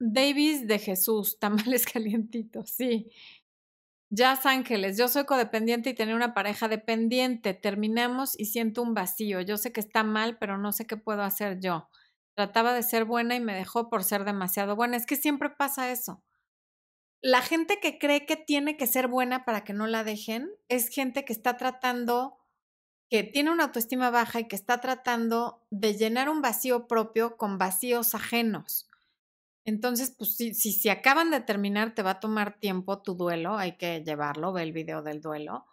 [0.01, 3.11] Davis de Jesús, tamales calientitos, sí.
[4.11, 7.53] Jazz Ángeles, yo soy codependiente y tenía una pareja dependiente.
[7.55, 9.41] Terminamos y siento un vacío.
[9.43, 11.89] Yo sé que está mal, pero no sé qué puedo hacer yo.
[12.35, 14.97] Trataba de ser buena y me dejó por ser demasiado buena.
[14.97, 16.23] Es que siempre pasa eso.
[17.23, 20.89] la gente que cree que tiene que ser buena para que no la dejen es
[20.89, 22.39] gente que está tratando,
[23.11, 27.59] que tiene una autoestima baja y que está tratando de llenar un vacío propio con
[27.59, 28.88] vacíos ajenos.
[29.69, 33.77] Entonces, pues si, si, acaban de terminar, te va a tomar tiempo tu duelo, hay
[33.77, 35.67] que llevarlo, ve el video del duelo.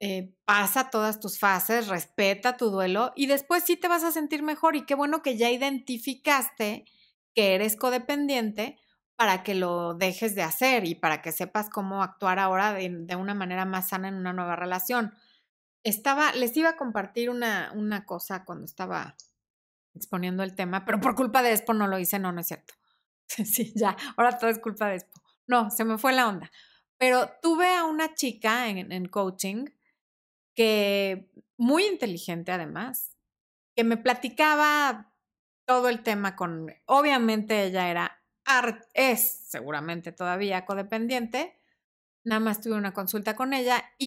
[0.00, 4.42] Eh, pasa todas tus fases, respeta tu duelo y después sí te vas a sentir
[4.42, 6.86] mejor y qué bueno que ya identificaste
[7.34, 8.78] que eres codependiente
[9.16, 13.34] para que lo dejes de hacer y para que sepas cómo actuar ahora de, una
[13.34, 15.12] manera más sana en una nueva relación.
[15.82, 19.14] Estaba, les iba a compartir una, una cosa cuando estaba
[19.94, 22.72] exponiendo el tema, pero por culpa de Expo no lo hice, no, no es cierto.
[23.44, 25.20] Sí, ya, ahora todo es culpa de Expo.
[25.46, 26.50] No, se me fue la onda.
[26.98, 29.66] Pero tuve a una chica en, en coaching
[30.54, 33.16] que muy inteligente además,
[33.76, 35.12] que me platicaba
[35.66, 38.22] todo el tema con, obviamente ella era,
[38.94, 41.60] es seguramente todavía codependiente,
[42.24, 44.06] nada más tuve una consulta con ella y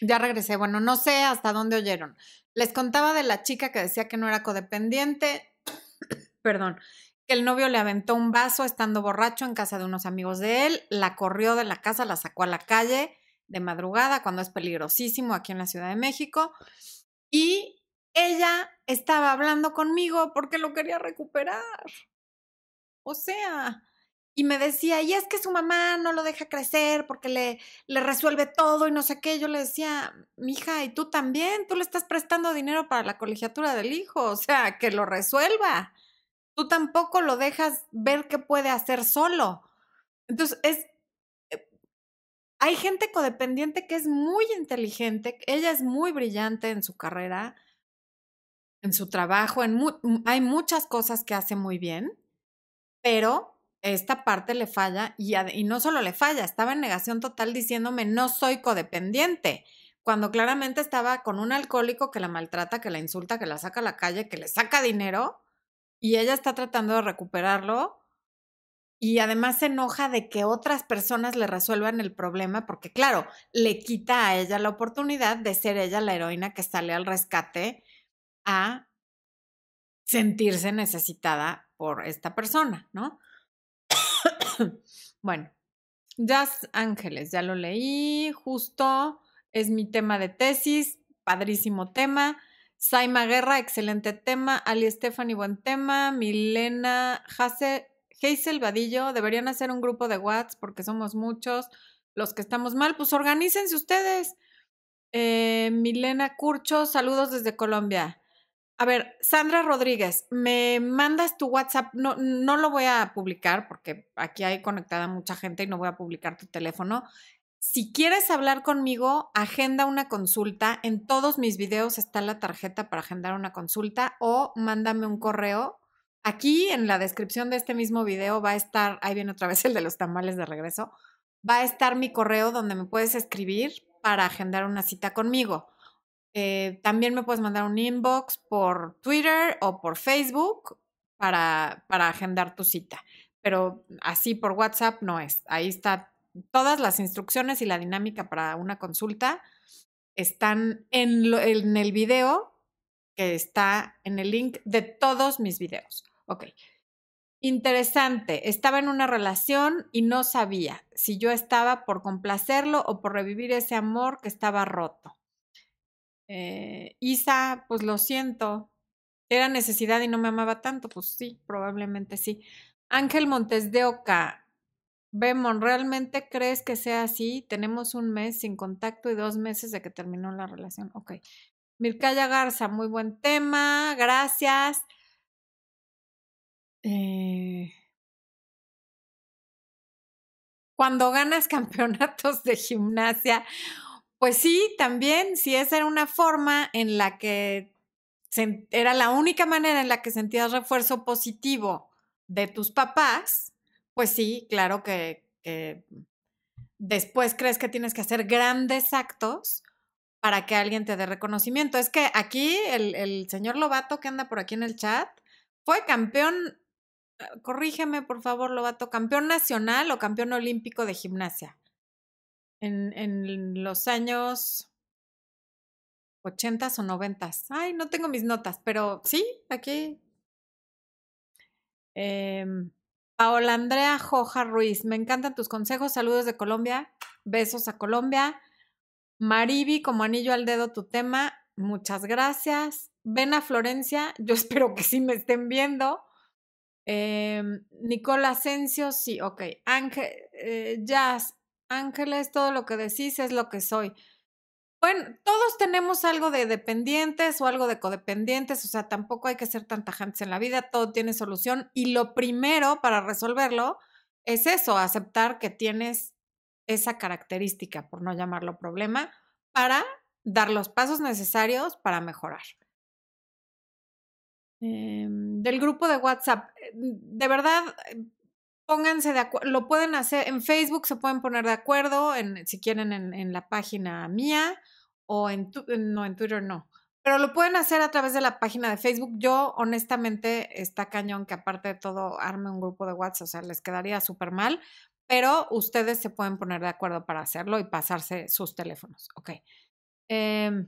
[0.00, 0.56] Ya regresé.
[0.56, 2.16] Bueno, no sé hasta dónde oyeron.
[2.54, 5.54] Les contaba de la chica que decía que no era codependiente.
[6.42, 6.78] Perdón.
[7.26, 10.66] Que el novio le aventó un vaso estando borracho en casa de unos amigos de
[10.66, 13.14] él, la corrió de la casa, la sacó a la calle
[13.48, 16.54] de madrugada cuando es peligrosísimo aquí en la Ciudad de México.
[17.30, 17.82] Y
[18.14, 21.62] ella estaba hablando conmigo porque lo quería recuperar.
[23.02, 23.87] O sea,
[24.38, 27.98] y me decía, y es que su mamá no lo deja crecer porque le, le
[27.98, 29.40] resuelve todo y no sé qué.
[29.40, 33.74] Yo le decía, mija, y tú también, tú le estás prestando dinero para la colegiatura
[33.74, 35.92] del hijo, o sea, que lo resuelva.
[36.54, 39.68] Tú tampoco lo dejas ver qué puede hacer solo.
[40.28, 40.86] Entonces, es,
[41.50, 41.68] eh,
[42.60, 47.56] hay gente codependiente que es muy inteligente, ella es muy brillante en su carrera,
[48.82, 49.82] en su trabajo, en
[50.26, 52.16] hay muchas cosas que hace muy bien,
[53.02, 58.04] pero esta parte le falla y, no solo le falla, estaba en negación total diciéndome
[58.04, 59.64] no soy codependiente,
[60.02, 63.80] cuando claramente estaba con un alcohólico que la maltrata, que la insulta, que la saca
[63.80, 65.42] a la calle, que le saca dinero
[66.00, 67.98] y ella está tratando de recuperarlo
[69.00, 73.78] y además se enoja de que otras personas le resuelvan el problema porque claro, le
[73.78, 77.84] quita a ella la oportunidad de ser ella la heroína que sale al rescate
[78.44, 78.88] a
[80.04, 83.20] sentirse necesitada por esta persona, ¿no?
[85.22, 85.50] bueno,
[86.16, 89.20] Jazz Ángeles, ya lo leí, justo,
[89.52, 92.38] es mi tema de tesis, padrísimo tema.
[92.76, 94.56] Saima Guerra, excelente tema.
[94.56, 96.12] Ali Stephanie, buen tema.
[96.12, 101.66] Milena Hazel Vadillo, deberían hacer un grupo de WhatsApp porque somos muchos
[102.14, 102.96] los que estamos mal.
[102.96, 104.36] Pues organícense ustedes.
[105.12, 108.22] Eh, Milena Curcho, saludos desde Colombia.
[108.80, 114.08] A ver, Sandra Rodríguez, me mandas tu WhatsApp, no, no lo voy a publicar porque
[114.14, 117.02] aquí hay conectada mucha gente y no voy a publicar tu teléfono.
[117.58, 120.78] Si quieres hablar conmigo, agenda una consulta.
[120.84, 125.80] En todos mis videos está la tarjeta para agendar una consulta o mándame un correo.
[126.22, 129.64] Aquí en la descripción de este mismo video va a estar, ahí viene otra vez
[129.64, 130.92] el de los tamales de regreso,
[131.48, 133.72] va a estar mi correo donde me puedes escribir
[134.04, 135.68] para agendar una cita conmigo.
[136.34, 140.78] Eh, también me puedes mandar un inbox por Twitter o por Facebook
[141.16, 143.02] para, para agendar tu cita.
[143.40, 145.42] Pero así por WhatsApp no es.
[145.46, 146.12] Ahí está
[146.50, 149.42] todas las instrucciones y la dinámica para una consulta
[150.14, 152.54] están en, en el video
[153.14, 156.04] que está en el link de todos mis videos.
[156.26, 156.46] Ok.
[157.40, 163.12] Interesante, estaba en una relación y no sabía si yo estaba por complacerlo o por
[163.12, 165.17] revivir ese amor que estaba roto.
[166.28, 168.70] Eh, Isa, pues lo siento,
[169.30, 172.42] era necesidad y no me amaba tanto, pues sí, probablemente sí.
[172.88, 174.46] Ángel Montes de Oca,
[175.12, 177.46] Bemon, ¿realmente crees que sea así?
[177.48, 180.90] Tenemos un mes sin contacto y dos meses de que terminó la relación.
[180.94, 181.14] Ok.
[181.78, 184.82] Mircaya Garza, muy buen tema, gracias.
[186.82, 187.72] Eh,
[190.76, 193.44] cuando ganas campeonatos de gimnasia
[194.18, 197.74] pues sí, también, si esa era una forma en la que
[198.70, 201.90] era la única manera en la que sentías refuerzo positivo
[202.26, 203.52] de tus papás,
[203.94, 205.24] pues sí, claro que,
[206.78, 209.62] después crees que tienes que hacer grandes actos
[210.20, 211.78] para que alguien te dé reconocimiento.
[211.78, 215.08] Es que aquí el, el señor Lobato que anda por aquí en el chat
[215.64, 216.58] fue campeón
[217.42, 221.57] corrígeme por favor, Lobato, campeón nacional o campeón olímpico de gimnasia.
[222.60, 224.72] En, en los años
[226.22, 227.30] 80 o 90.
[227.50, 230.00] Ay, no tengo mis notas, pero sí, aquí.
[231.94, 232.46] Eh,
[233.16, 235.92] Paola Andrea Joja Ruiz, me encantan tus consejos.
[235.92, 236.92] Saludos de Colombia.
[237.24, 238.40] Besos a Colombia.
[239.18, 241.34] Maribi, como anillo al dedo tu tema.
[241.56, 242.92] Muchas gracias.
[243.02, 244.14] Ven a Florencia.
[244.18, 246.00] Yo espero que sí me estén viendo.
[246.86, 247.42] Eh,
[247.82, 249.42] Nicola Asensio, sí, ok.
[249.66, 251.34] Ángel, eh, Jazz,
[251.68, 253.92] Ángeles, todo lo que decís es lo que soy.
[254.80, 259.46] Bueno, todos tenemos algo de dependientes o algo de codependientes, o sea, tampoco hay que
[259.46, 263.78] ser tan tajantes en la vida, todo tiene solución y lo primero para resolverlo
[264.24, 266.14] es eso, aceptar que tienes
[266.68, 269.10] esa característica, por no llamarlo problema,
[269.52, 269.84] para
[270.22, 272.42] dar los pasos necesarios para mejorar.
[274.60, 277.62] Em, del grupo de WhatsApp, eh, de verdad,
[278.68, 282.60] pónganse de acuerdo, lo pueden hacer en Facebook, se pueden poner de acuerdo, en, si
[282.60, 284.60] quieren en, la página mía
[285.06, 286.68] o en, no, en Twitter no,
[287.02, 289.12] pero lo pueden hacer a través de la página de Facebook.
[289.14, 293.40] Yo honestamente está cañón que aparte de todo arme un grupo de WhatsApp, o sea,
[293.40, 294.60] les quedaría súper mal,
[295.06, 299.08] pero ustedes se pueden poner de acuerdo para hacerlo y pasarse sus teléfonos.
[299.14, 299.30] Ok.
[300.10, 300.66] Eh,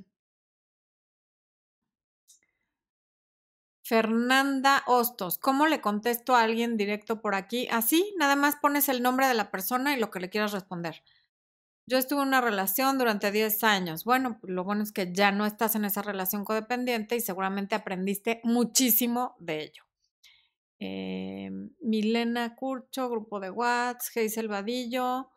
[3.91, 7.67] Fernanda Hostos, ¿cómo le contesto a alguien directo por aquí?
[7.73, 11.03] Así, nada más pones el nombre de la persona y lo que le quieras responder.
[11.87, 14.05] Yo estuve en una relación durante 10 años.
[14.05, 18.41] Bueno, lo bueno es que ya no estás en esa relación codependiente y seguramente aprendiste
[18.45, 19.83] muchísimo de ello.
[20.79, 25.33] Eh, Milena Curcho, grupo de WhatsApp, Geisel Vadillo,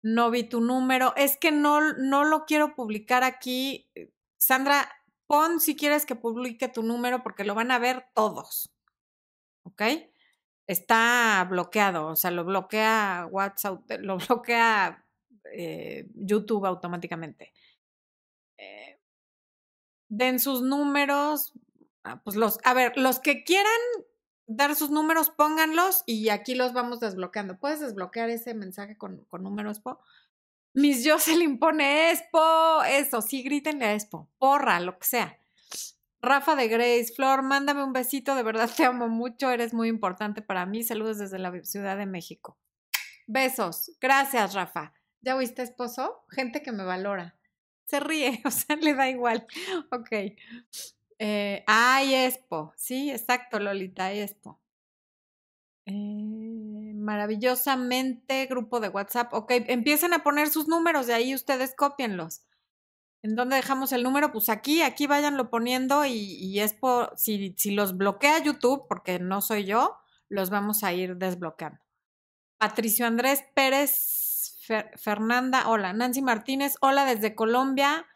[0.00, 1.12] no vi tu número.
[1.16, 3.90] Es que no, no lo quiero publicar aquí.
[4.36, 4.88] Sandra,
[5.26, 8.72] pon si quieres que publique tu número porque lo van a ver todos.
[9.64, 9.82] ¿Ok?
[10.66, 15.04] Está bloqueado, o sea, lo bloquea WhatsApp, lo bloquea
[15.52, 17.52] eh, YouTube automáticamente.
[18.58, 19.00] Eh,
[20.08, 21.52] den sus números,
[22.04, 23.70] ah, pues los, a ver, los que quieran
[24.46, 27.58] dar sus números, pónganlos y aquí los vamos desbloqueando.
[27.58, 30.00] ¿Puedes desbloquear ese mensaje con, con números, Po?
[30.74, 35.38] Miss Jocelyn pone Expo, eso, sí, grítenle a Expo, porra, lo que sea.
[36.20, 40.42] Rafa de Grace, Flor, mándame un besito, de verdad te amo mucho, eres muy importante
[40.42, 40.82] para mí.
[40.82, 42.58] Saludos desde la Ciudad de México.
[43.26, 44.94] Besos, gracias, Rafa.
[45.20, 46.24] ¿Ya oíste, esposo?
[46.30, 47.38] Gente que me valora.
[47.86, 49.46] Se ríe, o sea, le da igual.
[49.92, 50.36] Ok.
[51.18, 52.72] Eh, ay, Expo.
[52.76, 54.60] Sí, exacto, Lolita, Expo.
[55.86, 56.33] Eh,
[57.04, 59.32] maravillosamente grupo de WhatsApp.
[59.32, 62.42] Ok, empiecen a poner sus números, de ahí ustedes copienlos.
[63.22, 64.32] ¿En dónde dejamos el número?
[64.32, 69.40] Pues aquí, aquí váyanlo poniendo y, es por, si, si los bloquea YouTube, porque no
[69.40, 69.96] soy yo,
[70.28, 71.80] los vamos a ir desbloqueando.
[72.58, 74.58] Patricio Andrés Pérez,
[74.96, 75.92] Fernanda, hola.
[75.92, 78.06] Nancy Martínez, hola desde Colombia.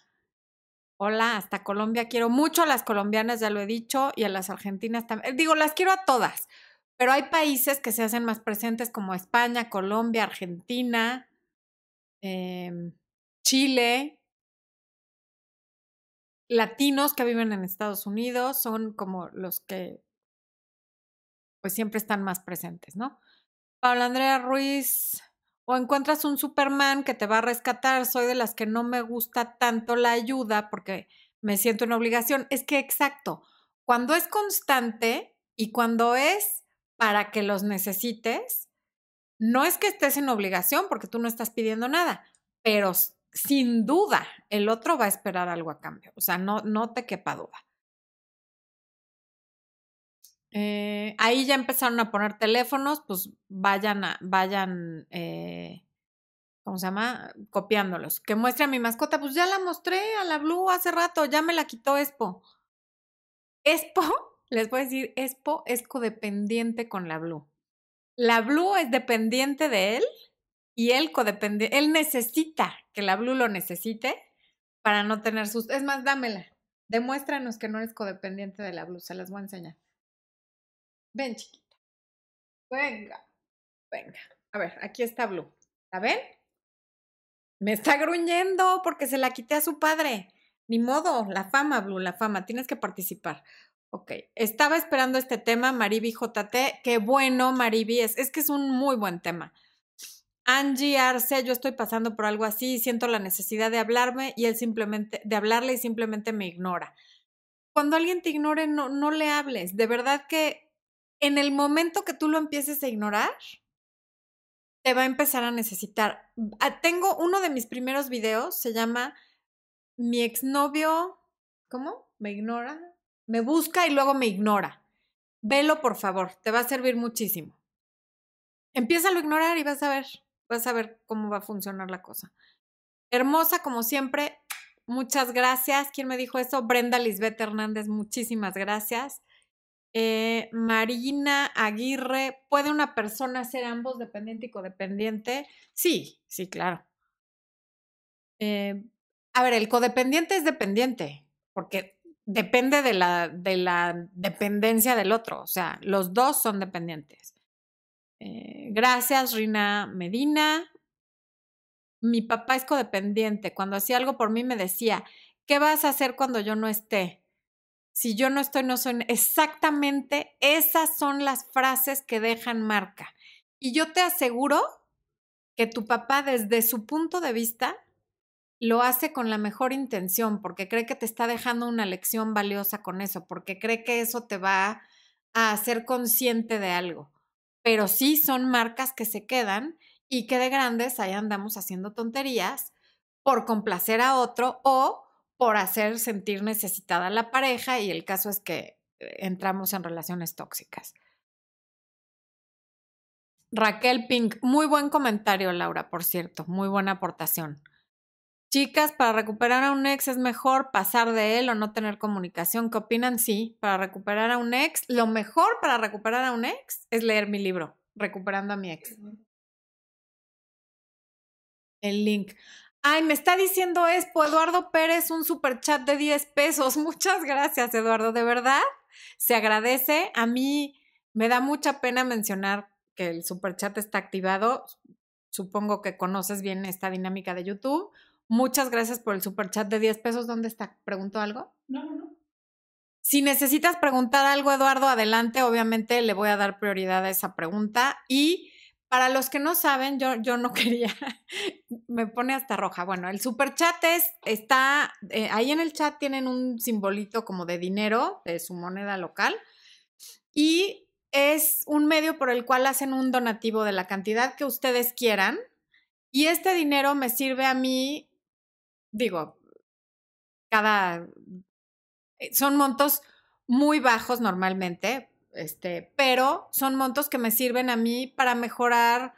[1.01, 2.09] Hola, hasta Colombia.
[2.09, 5.37] Quiero mucho a las colombianas, ya lo he dicho, y a las argentinas también.
[5.37, 6.49] Digo, las quiero a todas
[6.99, 11.31] pero hay países que se hacen más presentes como España, Colombia, Argentina,
[12.23, 12.93] em,
[13.45, 14.19] Chile,
[16.51, 20.03] latinos que viven en Estados Unidos son como los que
[21.61, 23.21] pues siempre están más presentes, ¿no?
[23.81, 25.23] Paula Andrea Ruiz,
[25.67, 29.03] o encuentras un Superman que te va a rescatar, soy de las que no me
[29.03, 31.09] gusta tanto la ayuda porque
[31.43, 32.47] me siento en obligación.
[32.51, 33.43] Es que exacto,
[33.85, 36.65] cuando es constante y cuando es
[36.99, 38.69] para que los necesites,
[39.39, 42.25] no es que estés en obligación porque tú no estás pidiendo nada,
[42.63, 42.93] pero
[43.33, 46.13] sin duda el otro va a esperar algo a cambio.
[46.17, 47.65] O sea, no, no te quepa duda.
[50.51, 55.85] Eh, ahí ya empezaron a poner teléfonos, pues vayan, a, vayan, eh,
[56.65, 57.33] ¿cómo se llama?
[57.51, 58.21] Copiándolos.
[58.21, 61.43] Que muestre a mi mascota, pues ya la mostré a la Blue hace rato, ya
[61.43, 62.43] me la quitó Expo.
[63.63, 64.03] Expo
[64.51, 67.47] les voy a decir, Expo es codependiente con la Blue.
[68.17, 70.05] La Blue es dependiente de él
[70.75, 74.15] y él codependiente, él necesita que la Blue lo necesite
[74.83, 75.69] para no tener sus...
[75.71, 76.47] Es más, dámela.
[76.89, 79.77] Demuéstranos que no eres codependiente de la Blue, se las voy a enseñar.
[81.15, 81.77] Ven, chiquita.
[82.71, 83.27] Venga,
[83.91, 84.19] venga.
[84.53, 85.53] A ver, aquí está Blue.
[85.93, 86.19] ¿La ven?
[87.61, 90.29] Me está gruñendo porque se la quité a su padre.
[90.69, 92.47] Ni modo, la fama, Blue, la fama.
[92.47, 93.43] Tienes que participar.
[93.91, 96.81] Ok, estaba esperando este tema, Mariby JT.
[96.85, 99.53] Qué bueno, Mariby, es, es que es un muy buen tema.
[100.45, 104.57] Angie Arce, yo estoy pasando por algo así, siento la necesidad de hablarme y él
[104.57, 106.95] simplemente, de hablarle y simplemente me ignora.
[107.75, 109.77] Cuando alguien te ignore, no, no le hables.
[109.77, 110.73] De verdad que
[111.21, 113.31] en el momento que tú lo empieces a ignorar,
[114.83, 116.31] te va a empezar a necesitar.
[116.61, 119.15] Ah, tengo uno de mis primeros videos, se llama
[119.97, 121.19] Mi exnovio,
[121.69, 122.09] ¿cómo?
[122.19, 122.81] ¿Me ignora?
[123.29, 124.83] Me busca y luego me ignora.
[125.43, 127.59] Velo, por favor, te va a servir muchísimo.
[128.75, 130.07] Empieza a ignorar y vas a ver,
[130.49, 132.33] vas a ver cómo va a funcionar la cosa.
[133.11, 134.39] Hermosa como siempre,
[134.87, 135.91] muchas gracias.
[135.93, 136.63] ¿Quién me dijo eso?
[136.63, 139.23] Brenda Lisbeth Hernández, muchísimas gracias.
[139.93, 145.47] Eh, Marina Aguirre, ¿puede una persona ser ambos dependiente y codependiente?
[145.75, 146.85] Sí, sí, claro.
[148.39, 148.83] Eh,
[149.35, 151.98] a ver, el codependiente es dependiente, porque
[152.31, 157.35] depende de la, de la dependencia del otro, o sea, los dos son dependientes.
[158.21, 160.71] Eh, gracias, Rina Medina.
[162.03, 163.55] Mi papá es codependiente.
[163.55, 165.05] Cuando hacía algo por mí me decía,
[165.47, 167.23] ¿qué vas a hacer cuando yo no esté?
[167.93, 168.99] Si yo no estoy, no soy.
[169.09, 173.15] Exactamente esas son las frases que dejan marca.
[173.59, 174.61] Y yo te aseguro
[175.57, 177.75] que tu papá desde su punto de vista
[178.61, 182.83] lo hace con la mejor intención, porque cree que te está dejando una lección valiosa
[182.83, 184.83] con eso, porque cree que eso te va
[185.35, 187.13] a hacer consciente de algo.
[187.63, 189.79] Pero sí son marcas que se quedan
[190.09, 192.73] y que de grandes ahí andamos haciendo tonterías
[193.23, 195.05] por complacer a otro o
[195.37, 199.85] por hacer sentir necesitada a la pareja y el caso es que eh, entramos en
[199.85, 200.95] relaciones tóxicas.
[203.51, 207.63] Raquel Pink, muy buen comentario, Laura, por cierto, muy buena aportación.
[208.51, 212.71] Chicas, para recuperar a un ex es mejor pasar de él o no tener comunicación.
[212.71, 213.19] ¿Qué opinan?
[213.19, 217.29] Sí, para recuperar a un ex, lo mejor para recuperar a un ex es leer
[217.29, 218.97] mi libro, Recuperando a mi ex.
[221.83, 222.33] El link.
[222.83, 226.77] Ay, me está diciendo Expo Eduardo Pérez un super chat de 10 pesos.
[226.79, 228.13] Muchas gracias, Eduardo.
[228.13, 228.63] De verdad,
[229.19, 230.11] se agradece.
[230.15, 230.81] A mí
[231.13, 234.65] me da mucha pena mencionar que el super chat está activado.
[235.31, 237.93] Supongo que conoces bien esta dinámica de YouTube.
[238.29, 240.27] Muchas gracias por el super chat de 10 pesos.
[240.27, 240.79] ¿Dónde está?
[240.85, 241.55] ¿Preguntó algo?
[241.67, 242.17] No, no, no.
[243.01, 245.43] Si necesitas preguntar algo, Eduardo, adelante.
[245.43, 247.99] Obviamente le voy a dar prioridad a esa pregunta.
[248.07, 248.53] Y
[248.89, 250.95] para los que no saben, yo, yo no quería,
[251.87, 252.85] me pone hasta roja.
[252.85, 257.47] Bueno, el super chat es, está, eh, ahí en el chat tienen un simbolito como
[257.47, 259.37] de dinero, de su moneda local,
[260.35, 264.93] y es un medio por el cual hacen un donativo de la cantidad que ustedes
[264.93, 265.39] quieran,
[266.11, 268.08] y este dinero me sirve a mí,
[268.91, 269.39] digo,
[270.51, 271.07] cada,
[272.19, 273.03] eh, son montos
[273.47, 279.15] muy bajos normalmente, este, pero son montos que me sirven a mí para mejorar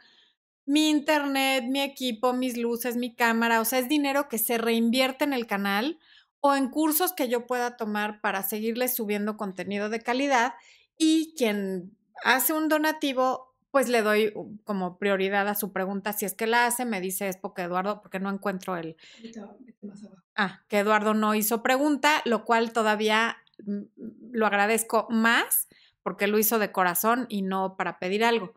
[0.65, 5.23] mi internet, mi equipo, mis luces, mi cámara, o sea, es dinero que se reinvierte
[5.23, 5.99] en el canal
[6.39, 10.53] o en cursos que yo pueda tomar para seguirles subiendo contenido de calidad
[10.97, 14.33] y quien hace un donativo, pues le doy
[14.65, 16.13] como prioridad a su pregunta.
[16.13, 18.97] Si es que la hace, me dice es porque Eduardo, porque no encuentro el...
[20.35, 23.81] Ah, que Eduardo no hizo pregunta, lo cual todavía mm,
[24.31, 25.67] lo agradezco más
[26.03, 28.53] porque lo hizo de corazón y no para pedir algo.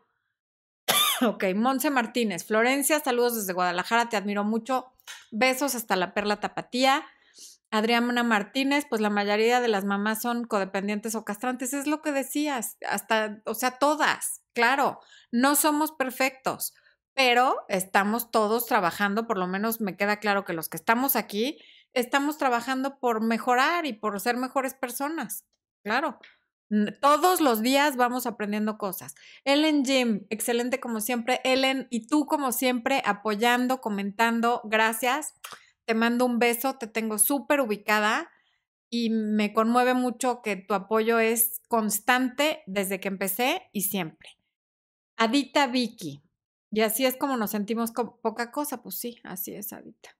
[1.21, 4.91] ok, Monse Martínez, Florencia, saludos desde Guadalajara, te admiro mucho.
[5.31, 7.05] Besos hasta la perla tapatía.
[7.77, 12.11] Adriana Martínez, pues la mayoría de las mamás son codependientes o castrantes, es lo que
[12.11, 14.99] decías, hasta, o sea, todas, claro,
[15.31, 16.73] no somos perfectos,
[17.13, 21.59] pero estamos todos trabajando, por lo menos me queda claro que los que estamos aquí,
[21.93, 25.45] estamos trabajando por mejorar y por ser mejores personas,
[25.83, 26.19] claro.
[26.99, 29.13] Todos los días vamos aprendiendo cosas.
[29.43, 31.39] Ellen Jim, excelente como siempre.
[31.43, 35.35] Ellen, y tú como siempre apoyando, comentando, gracias.
[35.85, 38.29] Te mando un beso, te tengo súper ubicada
[38.89, 44.29] y me conmueve mucho que tu apoyo es constante desde que empecé y siempre.
[45.17, 46.23] Adita Vicky,
[46.71, 50.17] y así es como nos sentimos con poca cosa, pues sí, así es, Adita.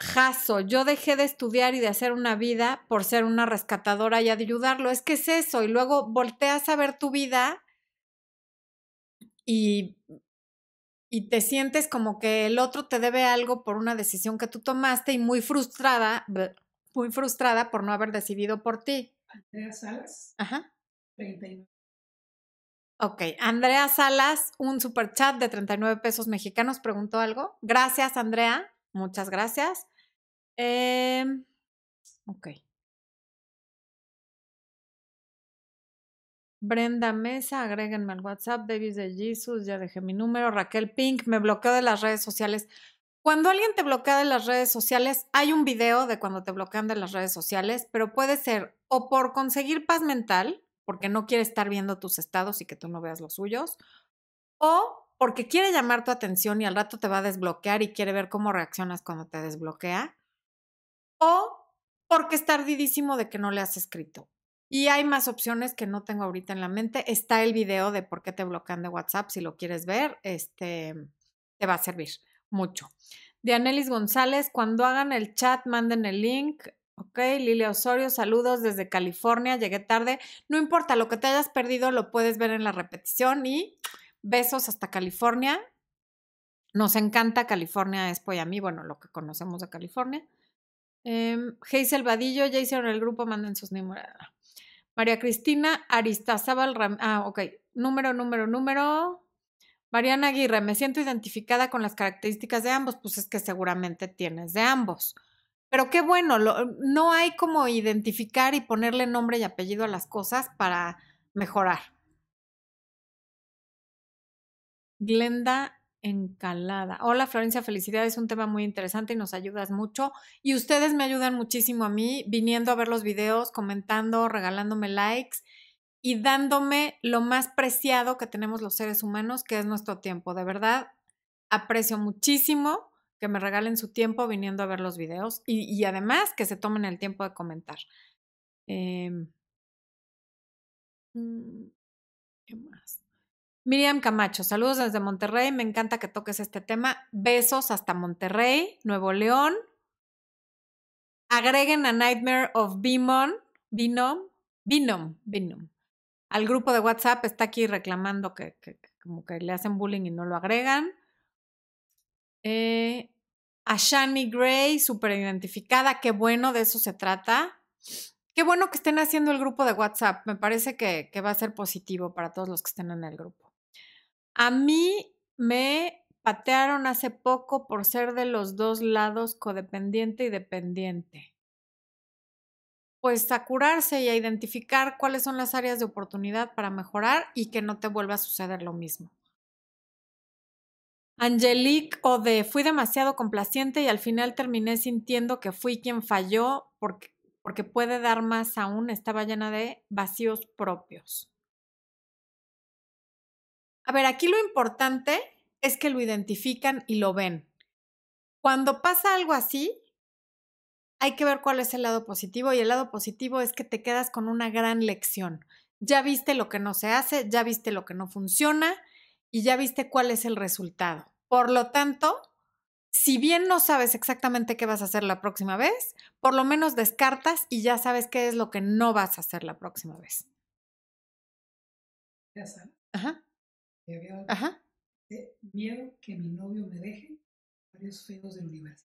[0.00, 4.30] Jaso, yo dejé de estudiar y de hacer una vida por ser una rescatadora y
[4.30, 4.90] ayudarlo.
[4.90, 5.64] Es que es eso.
[5.64, 7.64] Y luego volteas a ver tu vida
[9.44, 9.96] y,
[11.10, 14.60] y te sientes como que el otro te debe algo por una decisión que tú
[14.60, 16.26] tomaste y muy frustrada,
[16.94, 19.14] muy frustrada por no haber decidido por ti.
[19.28, 20.34] Andrea Salas.
[20.38, 20.72] Ajá.
[21.16, 21.66] 39.
[23.00, 27.56] Ok, Andrea Salas, un super chat de 39 pesos mexicanos, preguntó algo.
[27.62, 28.74] Gracias, Andrea.
[28.92, 29.86] Muchas gracias.
[30.56, 31.24] Eh,
[32.26, 32.48] ok.
[36.60, 40.50] Brenda Mesa, agréguenme al WhatsApp, Babies de Jesus, ya dejé mi número.
[40.50, 42.68] Raquel Pink, me bloqueo de las redes sociales.
[43.22, 46.88] Cuando alguien te bloquea de las redes sociales, hay un video de cuando te bloquean
[46.88, 51.42] de las redes sociales, pero puede ser o por conseguir paz mental, porque no quiere
[51.42, 53.76] estar viendo tus estados y que tú no veas los suyos,
[54.58, 58.12] o porque quiere llamar tu atención y al rato te va a desbloquear y quiere
[58.12, 60.16] ver cómo reaccionas cuando te desbloquea,
[61.20, 61.74] o
[62.08, 64.28] porque está ardidísimo de que no le has escrito.
[64.68, 67.10] Y hay más opciones que no tengo ahorita en la mente.
[67.10, 70.94] Está el video de por qué te bloquean de WhatsApp, si lo quieres ver, este
[71.58, 72.08] te va a servir
[72.50, 72.88] mucho.
[73.42, 76.68] Dianelis González, cuando hagan el chat, manden el link.
[76.94, 80.18] Ok, Lilia Osorio, saludos desde California, llegué tarde.
[80.48, 83.78] No importa, lo que te hayas perdido lo puedes ver en la repetición y
[84.22, 85.60] besos hasta California.
[86.74, 90.26] Nos encanta California, es y a mí, bueno, lo que conocemos de California.
[91.04, 91.38] Eh,
[91.72, 94.04] Hazel Vadillo, ya hicieron el grupo, manden sus números.
[94.98, 97.38] María Cristina Aristazábal Ram Ah, ok.
[97.72, 99.24] Número, número, número.
[99.92, 104.52] Mariana Aguirre, me siento identificada con las características de ambos, pues es que seguramente tienes
[104.54, 105.14] de ambos.
[105.70, 110.50] Pero qué bueno, no hay como identificar y ponerle nombre y apellido a las cosas
[110.58, 110.98] para
[111.32, 111.78] mejorar.
[114.98, 116.98] Glenda Encalada.
[117.02, 120.12] Hola Florencia, felicidades, es un tema muy interesante y nos ayudas mucho.
[120.42, 125.38] Y ustedes me ayudan muchísimo a mí, viniendo a ver los videos, comentando, regalándome likes
[126.00, 130.34] y dándome lo más preciado que tenemos los seres humanos, que es nuestro tiempo.
[130.34, 130.92] De verdad,
[131.50, 132.90] aprecio muchísimo
[133.20, 136.84] que me regalen su tiempo viniendo a ver los videos y, además que se tomen
[136.84, 137.78] el tiempo de comentar.
[138.68, 139.32] Em,
[141.14, 141.70] mm,
[142.46, 143.00] ¿Qué más?
[143.68, 145.52] Miriam Camacho, saludos desde Monterrey.
[145.52, 147.06] Me encanta que toques este tema.
[147.12, 149.54] Besos hasta Monterrey, Nuevo León.
[151.28, 153.34] Agreguen a Nightmare of Bimon,
[153.68, 154.20] Binom,
[154.64, 155.68] Binom, Binom.
[156.30, 158.56] Al grupo de WhatsApp está aquí reclamando que,
[159.02, 160.90] como que le hacen bullying y no lo agregan.
[162.44, 163.10] Eh,
[163.66, 166.00] a Shani Gray, súper identificada.
[166.00, 167.60] Qué bueno, de eso se trata.
[168.32, 170.22] Qué bueno que estén haciendo el grupo de WhatsApp.
[170.24, 173.47] Me parece que va a ser positivo para todos los que estén en el grupo.
[174.38, 181.34] A mí me patearon hace poco por ser de los dos lados codependiente y dependiente.
[183.00, 187.50] Pues a curarse y a identificar cuáles son las áreas de oportunidad para mejorar y
[187.50, 189.10] que no te vuelva a suceder lo mismo.
[191.16, 196.72] Angelique o de fui demasiado complaciente y al final terminé sintiendo que fui quien falló
[196.78, 197.12] porque,
[197.42, 201.28] porque puede dar más aún, estaba llena de vacíos propios.
[203.88, 205.18] A ver, aquí lo importante
[205.62, 207.48] es que lo identifican y lo ven.
[208.42, 209.82] Cuando pasa algo así,
[211.00, 213.82] hay que ver cuál es el lado positivo y el lado positivo es que te
[213.82, 215.42] quedas con una gran lección.
[215.80, 218.74] Ya viste lo que no se hace, ya viste lo que no funciona
[219.30, 221.10] y ya viste cuál es el resultado.
[221.26, 222.20] Por lo tanto,
[222.90, 226.76] si bien no sabes exactamente qué vas a hacer la próxima vez, por lo menos
[226.76, 230.26] descartas y ya sabes qué es lo que no vas a hacer la próxima vez.
[232.34, 232.74] Ya sabes.
[232.92, 233.24] Ajá.
[234.28, 234.62] Ajá.
[235.52, 237.18] miedo que mi novio me deje
[237.72, 238.86] varios feos del universo.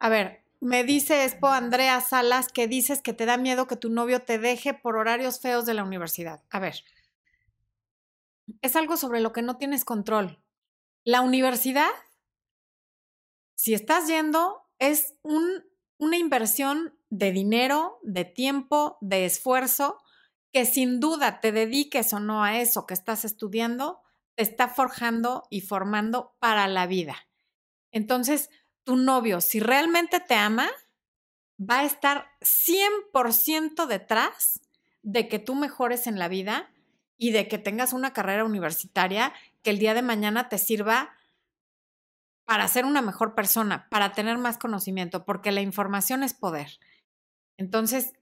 [0.00, 3.90] A ver, me dice Expo Andrea Salas que dices que te da miedo que tu
[3.90, 6.42] novio te deje por horarios feos de la universidad.
[6.50, 6.74] A ver,
[8.62, 10.42] es algo sobre lo que no tienes control.
[11.04, 11.90] La universidad,
[13.54, 15.64] si estás yendo, es un,
[15.98, 20.00] una inversión de dinero, de tiempo, de esfuerzo,
[20.52, 24.02] que sin duda te dediques o no a eso que estás estudiando,
[24.38, 27.16] te está forjando y formando para la vida.
[27.90, 28.50] Entonces,
[28.84, 30.68] tu novio, si realmente te ama,
[31.60, 34.60] va a estar 100% detrás
[35.02, 36.70] de que tú mejores en la vida
[37.16, 39.32] y de que tengas una carrera universitaria
[39.64, 41.16] que el día de mañana te sirva
[42.44, 46.78] para ser una mejor persona, para tener más conocimiento, porque la información es poder.
[47.56, 48.12] Entonces,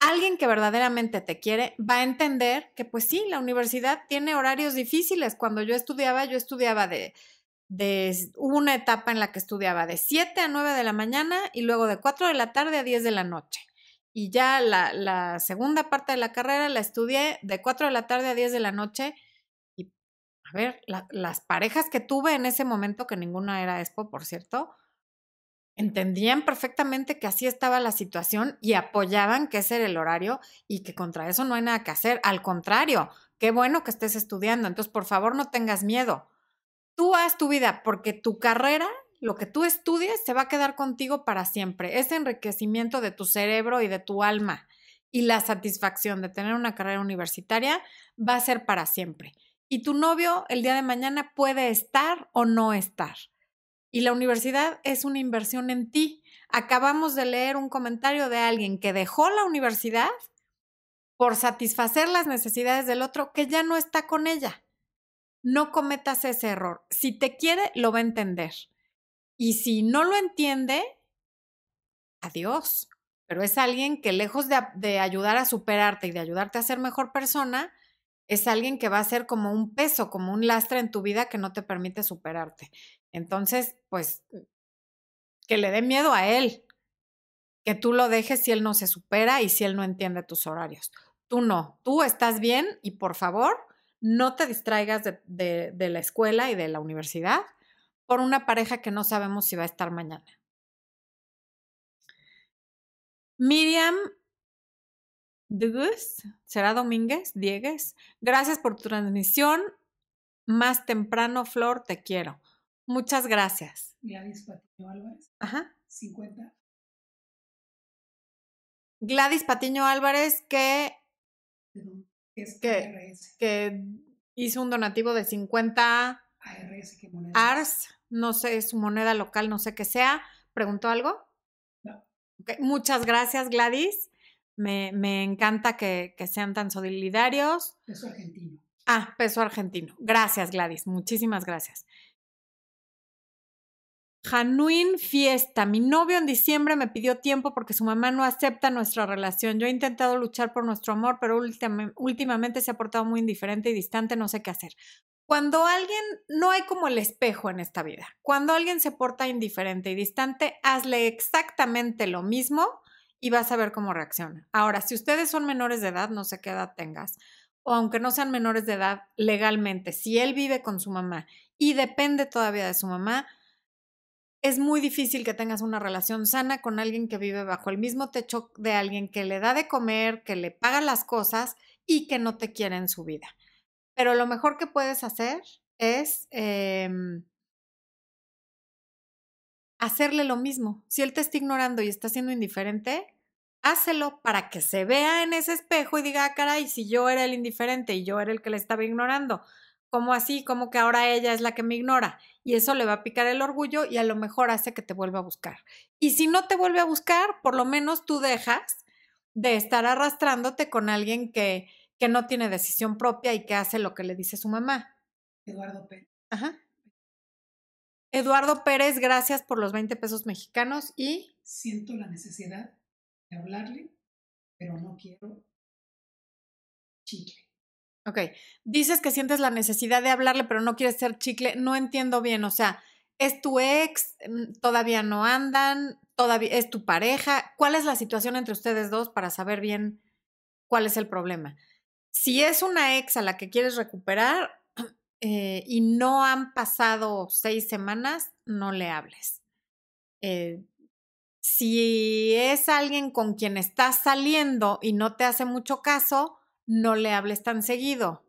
[0.00, 4.74] alguien que verdaderamente te quiere va a entender que pues sí, la universidad tiene horarios
[4.74, 5.34] difíciles.
[5.34, 7.14] Cuando yo estudiaba, yo estudiaba de,
[7.68, 11.62] de una etapa en la que estudiaba de 7 a 9 de la mañana y
[11.62, 13.60] luego de 4 de la tarde a 10 de la noche.
[14.12, 18.28] Y ya la, segunda parte de la carrera la estudié de 4 de la tarde
[18.28, 19.14] a 10 de la noche.
[19.76, 19.92] Y
[20.44, 24.74] a ver, las parejas que tuve en ese momento, que ninguna era Expo, por cierto,
[25.76, 30.82] entendían perfectamente que así estaba la situación y apoyaban que ese era el horario y
[30.82, 32.20] que contra eso no hay nada que hacer.
[32.24, 34.68] Al contrario, qué bueno que estés estudiando.
[34.68, 36.28] Entonces, por favor, no tengas miedo.
[36.94, 38.88] Tú haz tu vida porque tu carrera,
[39.20, 41.98] lo que tú estudies, se va a quedar contigo para siempre.
[41.98, 44.66] Ese enriquecimiento de tu cerebro y de tu alma
[45.10, 47.82] y la satisfacción de tener una carrera universitaria
[48.18, 49.34] va a ser para siempre.
[49.68, 53.16] Y tu novio el día de mañana puede estar o no estar
[53.96, 56.22] y la universidad es una inversión en ti.
[56.50, 60.10] Acabamos de leer un comentario de alguien que dejó la universidad
[61.16, 64.62] por satisfacer las necesidades del otro que ya no está con ella.
[65.42, 66.84] No cometas ese error.
[66.90, 68.52] Si te quiere, lo va a entender.
[69.38, 70.84] Y si no lo entiende,
[72.20, 72.90] adiós.
[73.24, 76.78] Pero es alguien que lejos de, de, ayudar a superarte y de ayudarte a ser
[76.78, 77.72] mejor persona,
[78.28, 81.30] es alguien que va a ser como un peso, como un lastre en tu vida
[81.30, 82.70] que no te permite superarte.
[83.16, 84.22] Entonces, pues,
[85.48, 86.62] que le dé miedo a él,
[87.64, 90.46] que tú lo dejes si él no se supera y si él no entiende tus
[90.46, 90.92] horarios.
[91.26, 93.56] Tú no, tú estás bien y por favor,
[94.02, 97.40] no te distraigas de, la escuela y de la universidad
[98.04, 100.26] por una pareja que no sabemos si va a estar mañana.
[103.38, 103.94] Miriam
[105.48, 107.96] Digues, será Domínguez, Diegues.
[108.20, 109.62] Gracias por tu transmisión.
[110.44, 112.42] Más temprano, Flor, te quiero.
[112.86, 113.96] Muchas gracias.
[114.02, 115.32] Gladys Patiño Álvarez.
[115.40, 115.74] Ajá.
[115.88, 116.54] 50.
[119.00, 120.92] Gladys Patiño Álvarez, que,
[122.34, 123.84] Es que, que
[124.34, 127.32] hizo un donativo de 50 ARS, ¿qué moneda?
[127.34, 130.22] ARS, no sé, su moneda local, no sé qué sea.
[130.54, 131.28] ¿Preguntó algo?
[131.82, 132.04] No.
[132.40, 132.56] Okay.
[132.60, 134.10] Muchas gracias, Gladys.
[134.56, 137.76] Me, me encanta que, que, sean tan solidarios.
[137.84, 138.58] Peso argentino.
[138.86, 139.94] Ah, peso argentino.
[139.98, 140.86] Gracias, Gladys.
[140.86, 141.84] Muchísimas gracias.
[144.26, 145.66] Januín Fiesta.
[145.66, 149.60] Mi novio en diciembre me pidió tiempo porque su mamá no acepta nuestra relación.
[149.60, 151.38] Yo he intentado luchar por nuestro amor, pero
[151.94, 154.16] últimamente se ha portado muy indiferente y distante.
[154.16, 154.72] No sé qué hacer.
[155.26, 158.08] Cuando alguien, no hay como el espejo en esta vida.
[158.20, 162.66] Cuando alguien se porta indiferente y distante, hazle exactamente lo mismo
[163.20, 164.48] y vas a ver cómo reacciona.
[164.52, 167.16] Ahora, si ustedes son menores de edad, no sé qué edad tengas,
[167.62, 171.26] o aunque no sean menores de edad legalmente, si él vive con su mamá
[171.58, 173.26] y depende todavía de su mamá,
[174.42, 178.10] es muy difícil que tengas una relación sana con alguien que vive bajo el mismo
[178.10, 181.56] techo de alguien que le da de comer, que le paga las cosas
[181.86, 183.28] y que no te quiere en su vida.
[183.94, 185.42] Pero lo mejor que puedes hacer
[185.78, 186.88] es eh,
[189.78, 190.84] hacerle lo mismo.
[190.88, 193.06] Si él te está ignorando y está siendo indiferente,
[193.62, 197.24] hácelo para que se vea en ese espejo y diga, ah, caray, si yo era
[197.24, 199.42] el indiferente y yo era el que le estaba ignorando,
[199.90, 200.44] ¿cómo así?
[200.44, 202.18] ¿Cómo que ahora ella es la que me ignora?
[202.44, 204.94] Y eso le va a picar el orgullo y a lo mejor hace que te
[204.94, 205.58] vuelva a buscar.
[205.98, 208.84] Y si no te vuelve a buscar, por lo menos tú dejas
[209.34, 211.68] de estar arrastrándote con alguien que,
[211.98, 214.96] que no tiene decisión propia y que hace lo que le dice su mamá.
[215.46, 216.08] Eduardo Pérez.
[216.30, 216.58] Ajá.
[218.12, 221.36] Eduardo Pérez, gracias por los 20 pesos mexicanos y...
[221.42, 222.74] Siento la necesidad
[223.30, 223.90] de hablarle,
[224.58, 225.44] pero no quiero
[227.04, 227.45] chicle.
[228.06, 228.18] Ok,
[228.64, 231.56] dices que sientes la necesidad de hablarle, pero no quieres ser chicle.
[231.56, 232.82] No entiendo bien, o sea,
[233.18, 234.16] ¿es tu ex?
[234.60, 235.98] ¿Todavía no andan?
[236.14, 237.52] ¿Todavía es tu pareja?
[237.56, 240.00] ¿Cuál es la situación entre ustedes dos para saber bien
[240.68, 241.56] cuál es el problema?
[242.12, 244.62] Si es una ex a la que quieres recuperar,
[245.20, 249.42] eh, y no han pasado seis semanas, no le hables.
[250.22, 250.62] Eh,
[251.40, 257.12] si es alguien con quien estás saliendo y no te hace mucho caso, no le
[257.12, 258.24] hables tan seguido.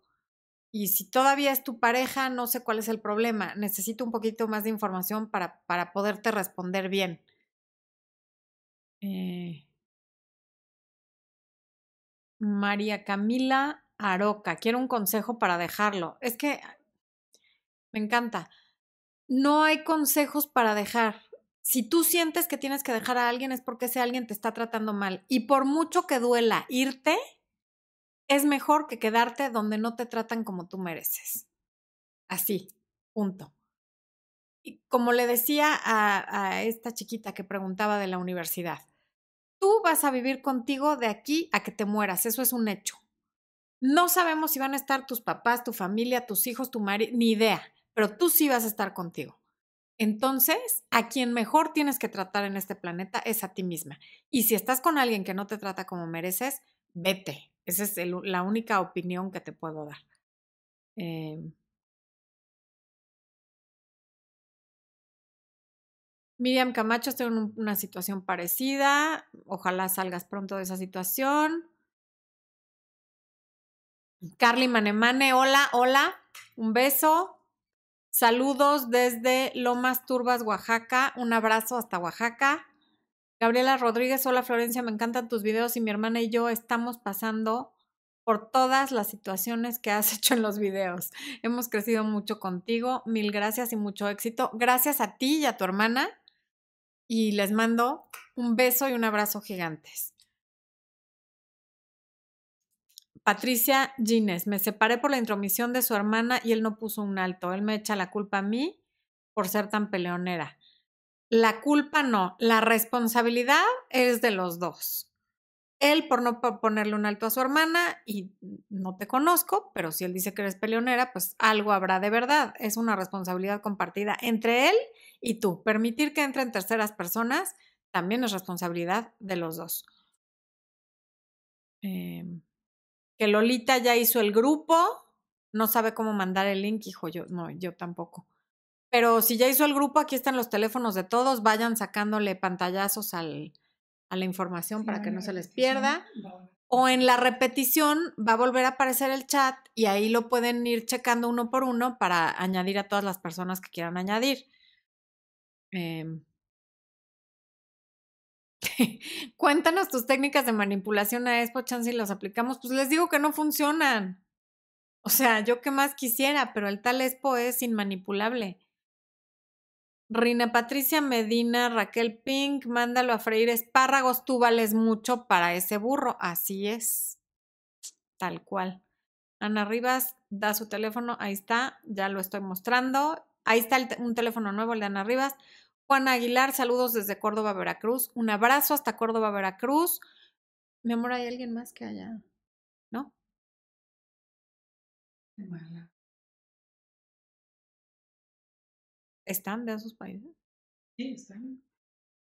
[0.72, 3.56] Y si todavía es tu pareja, no sé cuál es el problema.
[3.56, 7.24] Necesito un poquito más de información para, para poderte responder bien.
[9.02, 9.68] Eh,
[12.40, 16.18] María Camila Aroca, quiero un consejo para dejarlo.
[16.22, 16.60] Es que
[17.92, 18.50] me encanta.
[19.28, 21.22] No hay consejos para dejar.
[21.62, 24.54] Si tú sientes que tienes que dejar a alguien es porque ese alguien te está
[24.54, 25.26] tratando mal.
[25.28, 27.18] Y por mucho que duela irte,
[28.28, 31.48] es mejor que quedarte donde no te tratan como tú mereces.
[32.28, 32.70] Así,
[33.14, 33.54] punto.
[34.64, 38.80] Y como le decía a, a esta chiquita que preguntaba de la universidad,
[39.60, 42.98] tú vas a vivir contigo de aquí a que te mueras, eso es un hecho.
[43.80, 47.32] No sabemos si van a estar tus papás, tu familia, tus hijos, tu marido, ni
[47.32, 47.62] idea
[47.98, 49.40] pero tú sí vas a estar contigo.
[49.98, 54.00] Entonces, a quien mejor tienes que tratar en este planeta es a ti misma.
[54.30, 56.62] Y si estás con alguien que no te trata como mereces,
[56.94, 57.52] vete.
[57.68, 59.98] Esa es la única opinión que te puedo dar.
[60.96, 61.52] Eh,
[66.38, 69.28] Miriam Camacho, estoy en una situación parecida.
[69.46, 71.70] Ojalá salgas pronto de esa situación.
[74.38, 76.16] Carly Manemane, hola, hola.
[76.56, 77.38] Un beso.
[78.10, 81.12] Saludos desde Lomas Turbas, Oaxaca.
[81.18, 82.66] Un abrazo hasta Oaxaca.
[83.40, 87.72] Gabriela Rodríguez, hola Florencia, me encantan tus videos y mi hermana y yo estamos pasando
[88.24, 91.12] por todas las situaciones que has hecho en los videos.
[91.44, 93.04] Hemos crecido mucho contigo.
[93.06, 94.50] Mil gracias y mucho éxito.
[94.54, 96.10] Gracias a ti y a tu hermana.
[97.08, 100.14] Y les mando un beso y un abrazo gigantes.
[103.24, 107.20] Patricia Gines, me separé por la intromisión de su hermana y él no puso un
[107.20, 107.54] alto.
[107.54, 108.82] Él me echa la culpa a mí
[109.34, 110.57] por ser tan peleonera.
[111.30, 115.12] La culpa no, la responsabilidad es de los dos.
[115.80, 118.32] Él por no ponerle un alto a su hermana y
[118.70, 122.54] no te conozco, pero si él dice que eres peleonera, pues algo habrá de verdad.
[122.60, 124.76] Es una responsabilidad compartida entre él
[125.22, 125.62] y tú.
[125.64, 127.56] Permitir que entren terceras personas
[127.92, 129.86] también es responsabilidad de los dos.
[131.82, 132.42] Em,
[133.18, 134.76] que Lolita ya hizo el grupo,
[135.54, 138.28] no sabe cómo mandar el link, hijo, yo no, yo tampoco.
[138.90, 143.14] Pero si ya hizo el grupo, aquí están los teléfonos de todos, vayan sacándole pantallazos
[143.14, 143.54] al,
[144.10, 146.06] a la información para que no se les pierda.
[146.70, 150.68] O en la repetición va a volver a aparecer el chat y ahí lo pueden
[150.68, 154.46] ir checando uno por uno para añadir a todas las personas que quieran añadir.
[155.72, 156.24] Em,
[159.38, 162.60] Cuéntanos tus técnicas de manipulación a Expo Chance y las aplicamos.
[162.60, 164.24] Pues les digo que no funcionan.
[165.02, 168.60] O sea, yo qué más quisiera, pero el tal Expo es inmanipulable.
[170.10, 176.18] Rina Patricia Medina, Raquel Pink, mándalo a freír espárragos, tú vales mucho para ese burro.
[176.20, 177.20] Así es.
[178.18, 178.82] Tal cual.
[179.40, 183.26] Ana Rivas da su teléfono, ahí está, ya lo estoy mostrando.
[183.44, 185.36] Ahí está un teléfono nuevo, el de Ana Rivas.
[185.88, 188.12] Juan Aguilar, saludos desde Córdoba, Veracruz.
[188.14, 190.02] Un abrazo hasta Córdoba, Veracruz.
[190.84, 192.22] Mi amor, ¿hay alguien más que haya?
[192.92, 193.14] ¿No?
[199.28, 200.32] ¿Están de esos países?
[200.98, 201.62] Sí, están.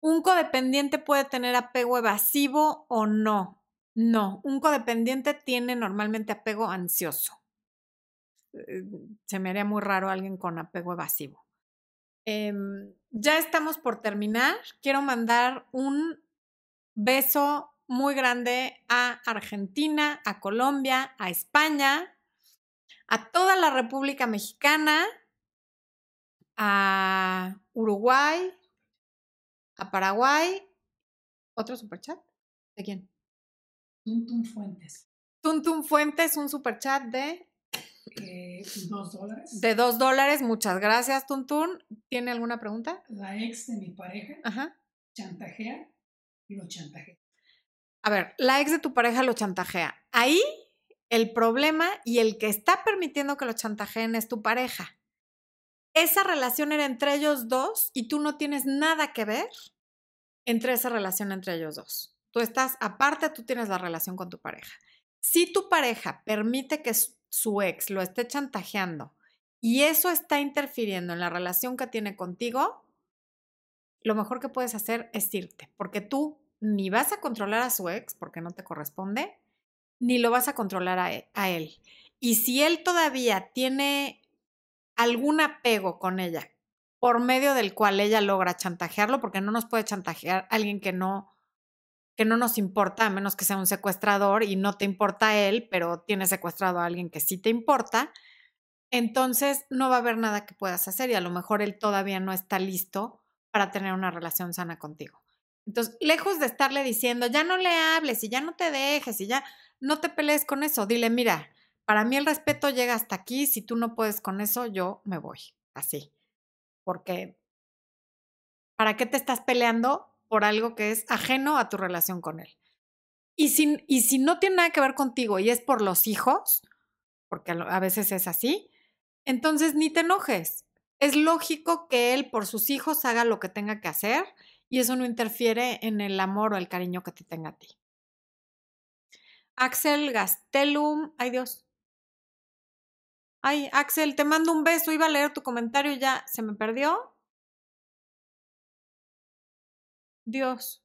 [0.02, 3.64] ¿Un codependiente puede tener apego evasivo o no?
[3.96, 7.44] No, un codependiente tiene normalmente apego ansioso.
[8.54, 8.84] Eh,
[9.26, 11.46] se me haría muy raro alguien con apego evasivo.
[12.26, 14.56] Em, ya estamos por terminar.
[14.82, 16.24] Quiero mandar un
[16.96, 22.18] beso muy grande a Argentina, a Colombia, a España,
[23.08, 25.06] a toda la República Mexicana,
[26.60, 28.54] a Uruguay,
[29.78, 30.62] a Paraguay.
[31.56, 32.20] ¿Otro superchat?
[32.76, 33.10] ¿De quién?
[34.04, 35.08] Tuntum Fuentes.
[35.42, 37.50] Tuntum Fuentes, un superchat de
[38.22, 39.62] eh, dos dólares.
[39.62, 41.82] De dos dólares, muchas gracias, Tuntun.
[42.10, 43.04] ¿Tiene alguna pregunta?
[43.08, 44.76] La ex de mi pareja
[45.14, 45.90] chantajea
[46.48, 47.18] y lo chantajea.
[48.04, 49.96] A ver, la ex de tu pareja lo chantajea.
[50.12, 50.42] Ahí
[51.10, 54.99] el problema y el que está permitiendo que lo chantajeen es tu pareja.
[56.00, 59.50] Esa relación era entre ellos dos y tú no tienes nada que ver
[60.46, 62.16] entre esa relación entre ellos dos.
[62.32, 64.72] Tú estás aparte, tú tienes la relación con tu pareja.
[65.20, 69.14] Si tu pareja permite que su ex lo esté chantajeando
[69.60, 72.86] y eso está interfiriendo en la relación que tiene contigo,
[74.02, 77.90] lo mejor que puedes hacer es irte, porque tú ni vas a controlar a su
[77.90, 79.38] ex porque no te corresponde,
[80.00, 81.28] ni lo vas a controlar a e,
[81.58, 81.78] él.
[82.22, 84.19] Y si él todavía tiene
[85.00, 86.52] algún apego con ella
[87.00, 91.34] por medio del cual ella logra chantajearlo, porque no nos puede chantajear alguien que no
[92.18, 95.70] que no nos importa, a menos que sea un secuestrador y no te importa él,
[95.72, 98.12] pero tiene secuestrado a alguien que sí te importa,
[98.92, 102.20] entonces no va a haber nada que puedas hacer y a lo mejor él todavía
[102.20, 105.24] no está listo para tener una relación sana contigo.
[105.66, 109.28] Entonces, lejos de estarle diciendo, ya no le hables y ya no te dejes y
[109.28, 109.46] ya
[109.80, 111.50] no te pelees con eso, dile, mira,
[111.90, 115.18] para mí el respeto llega hasta aquí, si tú no puedes con eso, yo me
[115.18, 115.40] voy,
[115.74, 116.14] así.
[116.84, 117.36] Porque,
[118.76, 122.60] ¿para qué te estás peleando por algo que es ajeno a tu relación con él.
[123.36, 126.62] Y si, y si no tiene nada que ver contigo y es por los hijos,
[127.28, 128.70] porque a veces es así,
[129.26, 130.68] entonces ni te enojes.
[131.00, 134.24] Es lógico que él por sus hijos haga lo que tenga que hacer
[134.70, 137.80] y eso no interfiere en el amor o el cariño que te tenga a ti.
[139.56, 141.66] Axel Gastelum, ay Dios.
[143.42, 146.54] Ay, Axel, te mando un beso, iba a leer tu comentario y ya se me
[146.56, 147.16] perdió.
[150.26, 150.84] Dios.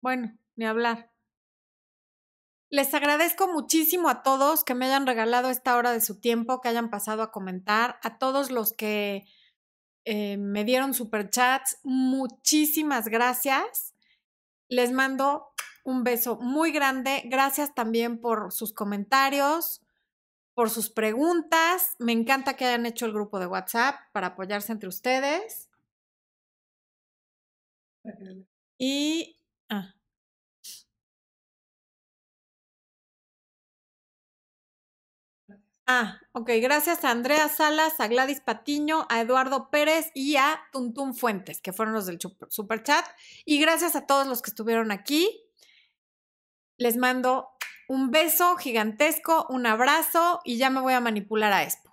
[0.00, 1.10] Bueno, ni hablar.
[2.70, 6.68] Les agradezco muchísimo a todos que me hayan regalado esta hora de su tiempo, que
[6.68, 9.24] hayan pasado a comentar, a todos los que
[10.04, 13.94] eh, me dieron superchats, muchísimas gracias.
[14.68, 15.48] Les mando
[15.84, 17.22] un beso muy grande.
[17.26, 19.82] Gracias también por sus comentarios,
[20.58, 21.94] por sus preguntas.
[22.00, 25.70] Me encanta que hayan hecho el grupo de WhatsApp para apoyarse entre ustedes.
[28.76, 29.36] Y.
[29.68, 29.94] Ah.
[35.86, 36.50] Ah, ok.
[36.60, 41.72] Gracias a Andrea Salas, a Gladys Patiño, a Eduardo Pérez y a Tuntún Fuentes, que
[41.72, 43.06] fueron los del super chat.
[43.44, 45.40] Y gracias a todos los que estuvieron aquí.
[46.78, 47.48] Les mando
[47.88, 51.87] Un beso gigantesco, un abrazo y ya me voy a manipular a Expo.